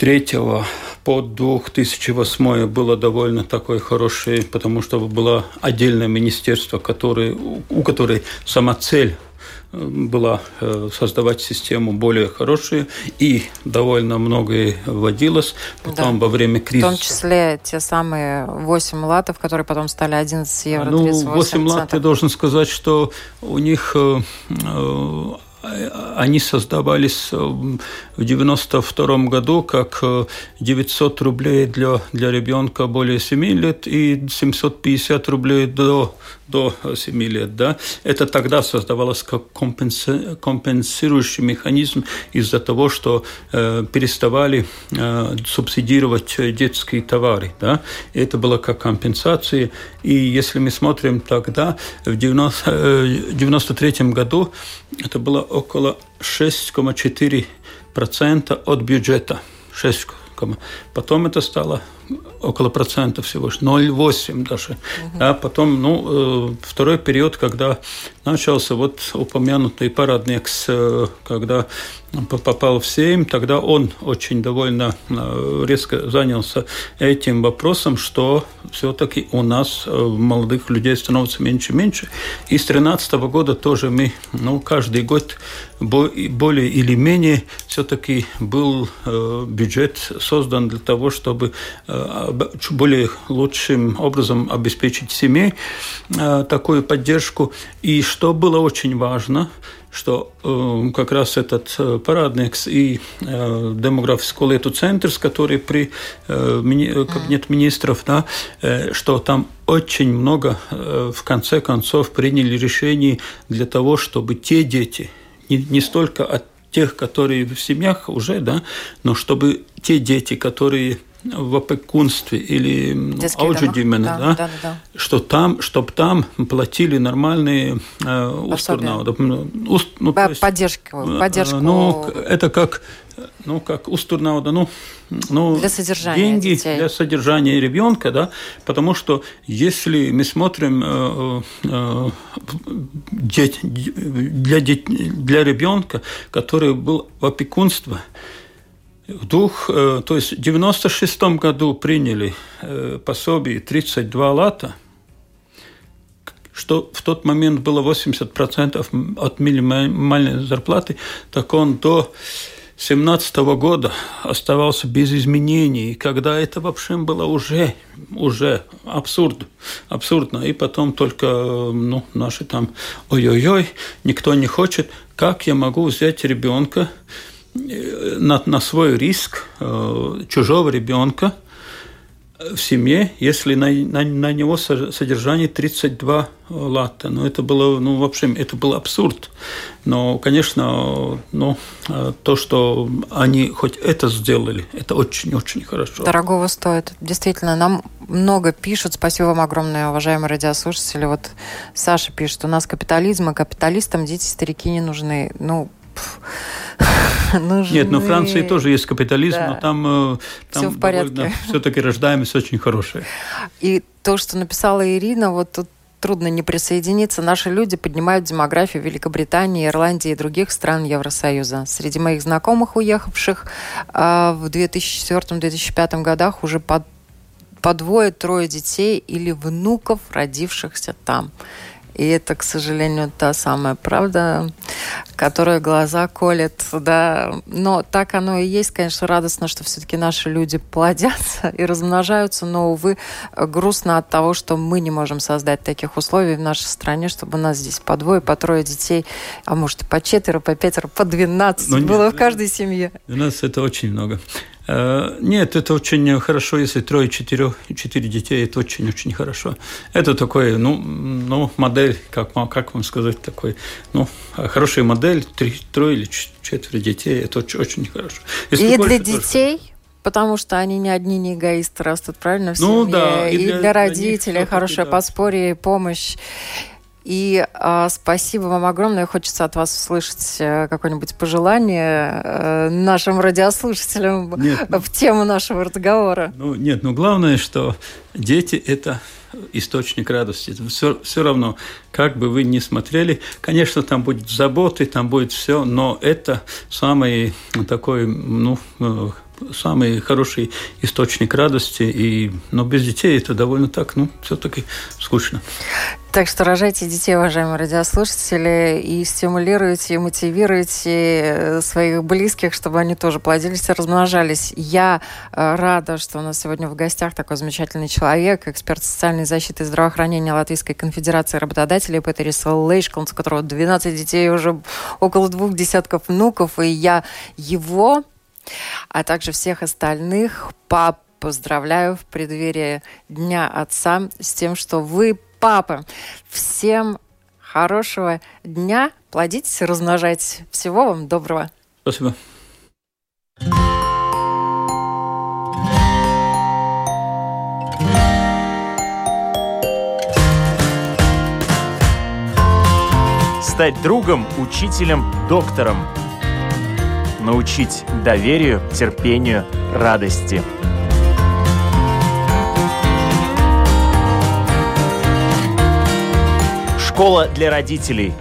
2003 0.01 0.39
по 1.03 1.21
2008 1.21 2.65
было 2.67 2.97
довольно 2.97 3.43
такое 3.43 3.79
хорошее, 3.79 4.41
потому 4.43 4.81
что 4.81 4.99
было 4.99 5.45
отдельное 5.61 6.07
министерство, 6.07 6.79
которое, 6.79 7.35
у 7.69 7.83
которой 7.83 8.23
сама 8.45 8.73
цель 8.73 9.15
э, 9.71 9.77
была 9.77 10.41
э, 10.59 10.89
создавать 10.91 11.41
систему 11.41 11.93
более 11.93 12.27
хорошую, 12.27 12.87
и 13.19 13.43
довольно 13.63 14.17
многое 14.17 14.75
вводилось. 14.85 15.53
Потом 15.83 16.19
да. 16.19 16.25
во 16.25 16.31
время 16.31 16.59
кризиса... 16.59 16.87
В 16.87 16.91
том 16.91 16.99
числе 16.99 17.59
те 17.63 17.79
самые 17.79 18.45
8 18.45 19.05
латов, 19.05 19.37
которые 19.37 19.65
потом 19.65 19.87
стали 19.87 20.15
11 20.15 20.65
евро 20.65 20.89
ну, 20.89 21.03
38 21.03 21.67
лат, 21.67 21.93
я 21.93 21.99
должен 21.99 22.29
сказать, 22.29 22.69
что 22.69 23.11
у 23.41 23.59
них 23.59 23.95
э, 23.95 24.19
они 25.61 26.39
создавались 26.39 27.29
э, 27.31 27.37
в 27.37 28.23
92 28.23 29.17
году 29.29 29.63
как 29.63 30.03
900 30.59 31.21
э, 31.21 31.23
рублей 31.23 31.65
для, 31.67 32.01
для 32.13 32.31
ребенка 32.31 32.87
более 32.87 33.19
7 33.19 33.43
лет 33.45 33.87
и 33.87 34.27
750 34.27 35.29
рублей 35.29 35.67
до 35.67 36.15
до 36.51 36.73
7 36.95 37.23
лет. 37.23 37.55
Да? 37.55 37.77
Это 38.03 38.25
тогда 38.25 38.61
создавалось 38.61 39.23
как 39.23 39.51
компенси... 39.53 40.35
компенсирующий 40.35 41.43
механизм 41.43 42.03
из-за 42.33 42.59
того, 42.59 42.89
что 42.89 43.23
э, 43.51 43.85
переставали 43.91 44.67
э, 44.91 45.35
субсидировать 45.45 46.35
детские 46.55 47.01
товары. 47.01 47.51
Да? 47.59 47.81
Это 48.13 48.37
было 48.37 48.57
как 48.57 48.79
компенсация. 48.79 49.71
И 50.03 50.13
если 50.13 50.59
мы 50.59 50.69
смотрим 50.71 51.21
тогда, 51.21 51.77
в 52.05 52.09
1993 52.09 53.95
э, 53.99 54.03
году 54.13 54.53
это 54.99 55.19
было 55.19 55.41
около 55.41 55.97
6,4% 56.19 58.61
от 58.65 58.81
бюджета. 58.81 59.41
6 59.73 60.07
Потом 60.93 61.27
это 61.27 61.41
стало 61.41 61.81
около 62.41 62.69
процента 62.69 63.21
всего 63.21 63.47
лишь, 63.47 63.59
0,8 63.59 64.47
даже. 64.47 64.71
Угу. 64.71 65.17
А 65.19 65.33
потом, 65.33 65.81
ну, 65.81 66.49
э, 66.51 66.55
второй 66.61 66.97
период, 66.97 67.37
когда 67.37 67.79
начался 68.25 68.75
вот 68.75 68.99
упомянутый 69.13 69.89
парадникс, 69.89 70.65
э, 70.67 71.07
когда 71.23 71.67
попал 72.29 72.79
в 72.79 72.85
Сейм, 72.85 73.25
тогда 73.25 73.59
он 73.59 73.91
очень 74.01 74.41
довольно 74.41 74.95
э, 75.09 75.65
резко 75.67 76.09
занялся 76.09 76.65
этим 76.99 77.41
вопросом, 77.41 77.95
что 77.97 78.45
все-таки 78.71 79.27
у 79.31 79.43
нас 79.43 79.87
молодых 79.87 80.69
людей 80.69 80.95
становится 80.97 81.41
меньше 81.41 81.71
и 81.71 81.75
меньше. 81.75 82.09
И 82.49 82.57
с 82.57 82.65
2013 82.65 83.13
года 83.13 83.55
тоже 83.55 83.89
мы, 83.89 84.11
ну, 84.33 84.59
каждый 84.59 85.03
год 85.03 85.37
более 85.79 86.69
или 86.69 86.95
менее 86.95 87.43
все-таки 87.67 88.25
был 88.39 88.87
бюджет 89.47 90.11
создан 90.19 90.67
для 90.67 90.79
того, 90.79 91.09
чтобы 91.09 91.53
более 92.69 93.09
лучшим 93.29 93.99
образом 93.99 94.49
обеспечить 94.51 95.11
семье 95.11 95.53
э, 96.17 96.45
такую 96.49 96.83
поддержку. 96.83 97.53
И 97.81 98.01
что 98.01 98.33
было 98.33 98.59
очень 98.59 98.97
важно, 98.97 99.49
что 99.91 100.31
э, 100.43 100.91
как 100.93 101.11
раз 101.11 101.37
этот 101.37 101.75
э, 101.77 101.99
парадникс 102.03 102.67
и 102.67 103.01
э, 103.19 103.73
демографский 103.75 104.47
лету 104.47 104.69
центр, 104.69 105.11
который 105.19 105.59
при 105.59 105.91
э, 106.27 106.61
мини, 106.63 107.05
кабинет 107.05 107.49
министров, 107.49 108.03
да, 108.05 108.25
э, 108.61 108.93
что 108.93 109.19
там 109.19 109.47
очень 109.67 110.13
много 110.13 110.57
э, 110.71 111.11
в 111.13 111.23
конце 111.23 111.59
концов 111.59 112.11
приняли 112.11 112.57
решений 112.57 113.19
для 113.49 113.65
того, 113.65 113.97
чтобы 113.97 114.35
те 114.35 114.63
дети, 114.63 115.09
не, 115.49 115.57
не 115.57 115.81
столько 115.81 116.25
от 116.25 116.45
тех, 116.71 116.95
которые 116.95 117.45
в 117.45 117.59
семьях 117.59 118.07
уже, 118.07 118.39
да, 118.39 118.63
но 119.03 119.13
чтобы 119.13 119.63
те 119.81 119.99
дети, 119.99 120.35
которые 120.35 120.99
в 121.23 121.55
опекунстве 121.55 122.39
или 122.39 122.93
аудиоджимена, 123.37 124.17
да, 124.17 124.17
да, 124.17 124.35
да, 124.35 124.49
да, 124.63 124.77
что 124.95 125.19
там, 125.19 125.61
чтобы 125.61 125.91
там 125.91 126.23
платили 126.49 126.97
нормальные 126.97 127.79
э, 128.03 128.27
устурнауды. 128.27 129.13
Ну, 129.17 129.47
ну, 129.99 130.13
поддержку, 130.13 130.97
э, 130.97 131.19
поддержку. 131.19 131.57
Ну, 131.57 132.05
это 132.07 132.49
как, 132.49 132.81
ну, 133.45 133.59
как 133.59 133.87
устурнауда, 133.87 134.51
ну, 134.51 134.67
ну, 135.29 135.59
для 135.59 135.69
содержания 135.69 136.23
деньги 136.23 136.55
детей. 136.55 136.77
для 136.77 136.89
содержания 136.89 137.59
ребенка, 137.59 138.11
да, 138.11 138.31
потому 138.65 138.93
что 138.95 139.23
если 139.45 140.09
мы 140.11 140.23
смотрим 140.23 140.83
э, 140.83 141.41
э, 141.65 142.09
деть, 143.11 143.59
для, 143.61 144.59
для 144.59 145.43
ребенка, 145.43 146.01
который 146.31 146.73
был 146.73 147.09
в 147.19 147.25
опекунстве, 147.25 147.97
в 149.19 149.27
двух, 149.27 149.69
э, 149.69 150.01
то 150.05 150.15
есть 150.15 150.33
в 150.33 150.41
96 150.41 151.21
году 151.37 151.73
приняли 151.73 152.33
э, 152.61 152.99
пособие 153.03 153.59
32 153.59 154.31
лата, 154.31 154.75
что 156.53 156.91
в 156.93 157.01
тот 157.01 157.25
момент 157.25 157.61
было 157.61 157.81
80% 157.81 159.15
от 159.17 159.39
минимальной 159.39 160.43
зарплаты, 160.45 160.97
так 161.31 161.53
он 161.53 161.77
до 161.77 162.11
2017 162.81 163.35
года 163.59 163.91
оставался 164.23 164.87
без 164.87 165.13
изменений, 165.13 165.93
когда 165.93 166.39
это 166.39 166.59
вообще 166.59 166.97
было 166.97 167.25
уже, 167.25 167.75
уже 168.15 168.63
абсурд, 168.85 169.45
абсурдно. 169.87 170.39
И 170.39 170.51
потом 170.51 170.91
только 170.91 171.27
ну, 171.27 172.03
наши 172.15 172.43
там 172.43 172.71
ой-ой-ой, 173.11 173.69
никто 174.03 174.33
не 174.33 174.47
хочет. 174.47 174.89
Как 175.15 175.45
я 175.45 175.53
могу 175.53 175.85
взять 175.85 176.23
ребенка 176.23 176.89
на, 177.53 178.41
на 178.45 178.59
свой 178.59 178.97
риск 178.97 179.45
чужого 180.27 180.69
ребенка 180.69 181.33
в 182.53 182.57
семье, 182.57 183.11
если 183.19 183.55
на, 183.55 183.69
на, 183.71 184.03
на 184.03 184.33
него 184.33 184.57
содержание 184.57 185.47
32 185.47 186.29
латта. 186.49 187.09
Ну, 187.09 187.25
это 187.25 187.41
было, 187.41 187.79
ну, 187.79 187.97
в 187.97 188.03
общем, 188.03 188.35
это 188.37 188.55
был 188.55 188.73
абсурд. 188.73 189.29
Но, 189.85 190.17
конечно, 190.19 191.19
ну, 191.31 191.57
то, 192.23 192.35
что 192.35 192.89
они 193.09 193.49
хоть 193.49 193.77
это 193.77 194.09
сделали, 194.09 194.65
это 194.73 194.95
очень-очень 194.95 195.63
хорошо. 195.63 196.03
Дорогого 196.03 196.47
стоит. 196.47 196.93
Действительно, 197.01 197.55
нам 197.55 197.83
много 198.07 198.51
пишут. 198.51 198.93
Спасибо 198.93 199.27
вам 199.27 199.41
огромное, 199.41 199.89
уважаемые 199.89 200.29
радиослушатели. 200.29 201.05
Вот 201.05 201.31
Саша 201.73 202.11
пишет, 202.11 202.43
у 202.45 202.47
нас 202.47 202.67
капитализм, 202.67 203.29
и 203.29 203.33
капиталистам 203.33 204.05
дети, 204.05 204.25
старики 204.25 204.69
не 204.69 204.81
нужны. 204.81 205.31
Ну, 205.39 205.69
нужны. 207.39 207.73
Нет, 207.73 207.91
но 207.91 207.99
в 207.99 208.05
Франции 208.05 208.41
тоже 208.41 208.69
есть 208.69 208.85
капитализм, 208.85 209.37
да. 209.37 209.47
но 209.47 209.55
там, 209.55 209.87
э, 210.13 210.17
там 210.51 210.63
все 210.63 210.69
в 210.69 210.79
порядке. 210.79 211.33
Все-таки 211.47 211.81
рождаемость 211.81 212.35
очень 212.35 212.57
хорошая. 212.57 213.03
И 213.59 213.83
то, 214.03 214.17
что 214.17 214.37
написала 214.37 214.97
Ирина, 214.97 215.31
вот 215.31 215.51
тут 215.51 215.67
трудно 215.99 216.27
не 216.27 216.41
присоединиться. 216.41 217.21
Наши 217.21 217.49
люди 217.49 217.77
поднимают 217.77 218.25
демографию 218.25 218.83
Великобритании, 218.83 219.67
Ирландии 219.67 220.11
и 220.11 220.15
других 220.15 220.51
стран 220.51 220.83
Евросоюза. 220.83 221.65
Среди 221.67 221.99
моих 221.99 222.21
знакомых, 222.23 222.75
уехавших 222.75 223.45
э, 223.93 224.31
в 224.35 224.45
2004-2005 224.47 226.01
годах, 226.01 226.43
уже 226.43 226.59
по, 226.59 226.83
по 227.61 227.73
двое-трое 227.73 228.47
детей 228.47 228.97
или 228.97 229.31
внуков, 229.31 229.99
родившихся 230.11 230.95
там. 231.05 231.31
И 231.93 232.07
это, 232.07 232.35
к 232.35 232.43
сожалению, 232.43 233.11
та 233.17 233.33
самая 233.33 233.75
правда, 233.75 234.49
которая 235.15 235.59
глаза 235.59 236.07
колет, 236.07 236.63
да. 236.71 237.41
Но 237.45 237.83
так 237.83 238.13
оно 238.13 238.37
и 238.37 238.45
есть, 238.45 238.71
конечно, 238.71 239.07
радостно, 239.07 239.47
что 239.47 239.63
все-таки 239.63 239.97
наши 239.97 240.29
люди 240.29 240.57
плодятся 240.57 241.49
и 241.49 241.65
размножаются, 241.65 242.45
но, 242.45 242.71
увы, 242.71 242.97
грустно 243.35 243.97
от 243.97 244.09
того, 244.09 244.33
что 244.33 244.57
мы 244.57 244.79
не 244.79 244.91
можем 244.91 245.19
создать 245.19 245.63
таких 245.63 245.97
условий 245.97 246.35
в 246.35 246.39
нашей 246.39 246.65
стране, 246.65 247.09
чтобы 247.09 247.37
у 247.37 247.41
нас 247.41 247.57
здесь 247.57 247.79
по 247.79 247.97
двое, 247.97 248.21
по 248.21 248.35
трое 248.35 248.63
детей, 248.63 249.05
а 249.45 249.55
может 249.55 249.83
и 249.83 249.85
по 249.85 250.01
четверо, 250.01 250.39
по 250.39 250.55
пятеро, 250.55 250.87
по 250.87 251.05
двенадцать 251.05 251.69
ну, 251.69 251.81
было 251.81 252.05
нет, 252.05 252.13
в 252.13 252.17
каждой 252.17 252.47
семье. 252.47 252.91
У 253.07 253.15
нас 253.15 253.43
это 253.43 253.61
очень 253.61 253.91
много. 253.91 254.19
Э, 254.67 255.17
нет, 255.21 255.55
это 255.55 255.73
очень 255.73 256.19
хорошо, 256.19 256.57
если 256.57 256.81
трое, 256.81 257.09
четыре, 257.09 257.53
четыре 257.75 258.07
детей, 258.09 258.43
это 258.43 258.59
очень-очень 258.59 259.13
хорошо. 259.13 259.55
Это 259.93 260.13
такой, 260.13 260.57
ну, 260.57 260.77
ну 260.77 261.51
модель, 261.57 261.97
как, 262.09 262.33
как 262.49 262.73
вам 262.73 262.83
сказать, 262.83 263.21
такой, 263.21 263.55
ну, 263.93 264.07
хорошая 264.33 264.85
модель, 264.85 265.23
три, 265.23 265.53
трое 265.71 265.97
или 265.97 266.09
четверо 266.41 266.79
детей, 266.79 267.21
это 267.21 267.39
очень, 267.39 267.59
очень 267.59 267.85
хорошо. 267.85 268.21
Если 268.51 268.73
И 268.73 268.77
больше, 268.77 268.99
для 268.99 268.99
детей? 268.99 269.57
Тоже... 269.57 269.71
Потому 270.03 270.35
что 270.35 270.57
они 270.57 270.79
не 270.79 270.89
одни 270.89 271.19
не 271.19 271.35
эгоисты 271.35 271.83
растут, 271.83 272.17
правильно? 272.17 272.55
В 272.55 272.59
ну 272.59 272.85
семье. 272.85 272.91
да. 272.91 273.29
И, 273.29 273.35
и 273.35 273.45
для, 273.45 273.59
для 273.59 273.73
родителей 273.73 274.39
для 274.39 274.45
хорошее 274.47 274.85
да. 274.85 274.91
подспорье, 274.91 275.55
помощь. 275.55 276.15
И 277.03 277.45
э, 277.51 277.87
спасибо 277.89 278.43
вам 278.43 278.65
огромное. 278.65 279.05
Хочется 279.05 279.45
от 279.45 279.55
вас 279.55 279.75
услышать 279.75 280.37
э, 280.39 280.67
какое-нибудь 280.67 281.15
пожелание 281.15 282.21
э, 282.23 282.69
нашим 282.69 283.19
радиослушателям 283.19 284.33
нет, 284.37 284.67
ну, 284.69 284.79
в 284.79 284.89
тему 284.89 285.23
нашего 285.23 285.63
разговора. 285.63 286.31
Ну, 286.37 286.53
нет, 286.53 286.83
ну 286.83 286.93
главное, 286.93 287.37
что 287.37 287.75
дети– 288.13 288.55
это 288.67 289.01
источник 289.53 290.09
радости. 290.09 290.55
Все, 290.67 290.99
все 291.03 291.23
равно, 291.23 291.55
как 291.91 292.17
бы 292.17 292.29
вы 292.29 292.43
ни 292.43 292.59
смотрели, 292.59 293.21
конечно, 293.39 293.81
там 293.81 294.03
будет 294.03 294.29
заботы, 294.29 294.85
там 294.85 295.09
будет 295.09 295.31
все, 295.31 295.65
но 295.65 295.97
это 296.01 296.43
самый 296.69 297.33
такой, 297.67 298.05
ну, 298.05 298.59
э, 298.79 299.09
самый 299.53 299.99
хороший 299.99 300.51
источник 300.81 301.33
радости. 301.33 301.83
И, 301.83 302.31
но 302.51 302.63
без 302.63 302.85
детей 302.85 303.17
это 303.17 303.33
довольно 303.33 303.67
так, 303.67 303.95
ну, 303.95 304.09
все-таки 304.21 304.65
скучно. 304.99 305.41
Так 306.11 306.27
что 306.27 306.43
рожайте 306.43 306.87
детей, 306.87 307.15
уважаемые 307.15 307.55
радиослушатели, 307.55 308.81
и 308.83 309.05
стимулируйте, 309.05 309.93
и 309.93 309.97
мотивируйте 309.97 311.21
э, 311.21 311.61
своих 311.61 312.03
близких, 312.03 312.53
чтобы 312.53 312.81
они 312.81 312.95
тоже 312.95 313.21
плодились 313.21 313.69
и 313.69 313.71
размножались. 313.71 314.51
Я 314.57 314.99
э, 315.31 315.55
рада, 315.55 315.97
что 315.97 316.19
у 316.19 316.21
нас 316.21 316.37
сегодня 316.37 316.67
в 316.67 316.75
гостях 316.75 317.15
такой 317.15 317.37
замечательный 317.37 317.87
человек, 317.87 318.49
эксперт 318.49 318.83
социальной 318.83 319.23
защиты 319.23 319.63
и 319.63 319.65
здравоохранения 319.65 320.33
Латвийской 320.33 320.73
конфедерации 320.73 321.37
работодателей 321.37 322.01
Петерис 322.01 322.45
Лейшконс, 322.45 323.13
у 323.13 323.15
которого 323.15 323.41
12 323.41 323.95
детей, 323.95 324.29
уже 324.29 324.61
около 324.99 325.29
двух 325.29 325.53
десятков 325.53 326.09
внуков, 326.09 326.59
и 326.59 326.67
я 326.67 327.05
его 327.37 328.03
а 328.89 329.03
также 329.05 329.31
всех 329.31 329.63
остальных 329.63 330.51
пап 330.67 330.99
поздравляю 331.21 331.95
в 331.95 332.03
преддверии 332.05 332.81
Дня 333.07 333.47
Отца 333.47 334.09
с 334.19 334.33
тем, 334.33 334.55
что 334.55 334.81
вы 334.81 335.17
папы. 335.41 335.83
Всем 336.29 336.97
хорошего 337.39 338.21
дня, 338.45 338.91
плодитесь, 339.09 339.61
размножайтесь. 339.61 340.41
Всего 340.51 340.85
вам 340.85 341.09
доброго. 341.09 341.51
Спасибо. 341.81 342.13
Стать 353.43 353.79
другом, 353.83 354.25
учителем, 354.39 355.13
доктором– 355.27 355.85
научить 357.21 357.83
доверию, 358.03 358.61
терпению, 358.73 359.45
радости. 359.73 360.41
Школа 367.01 367.27
для 367.29 367.49
родителей 367.49 368.13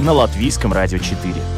на 0.00 0.12
Латвийском 0.12 0.72
радио 0.72 0.98
4. 0.98 1.51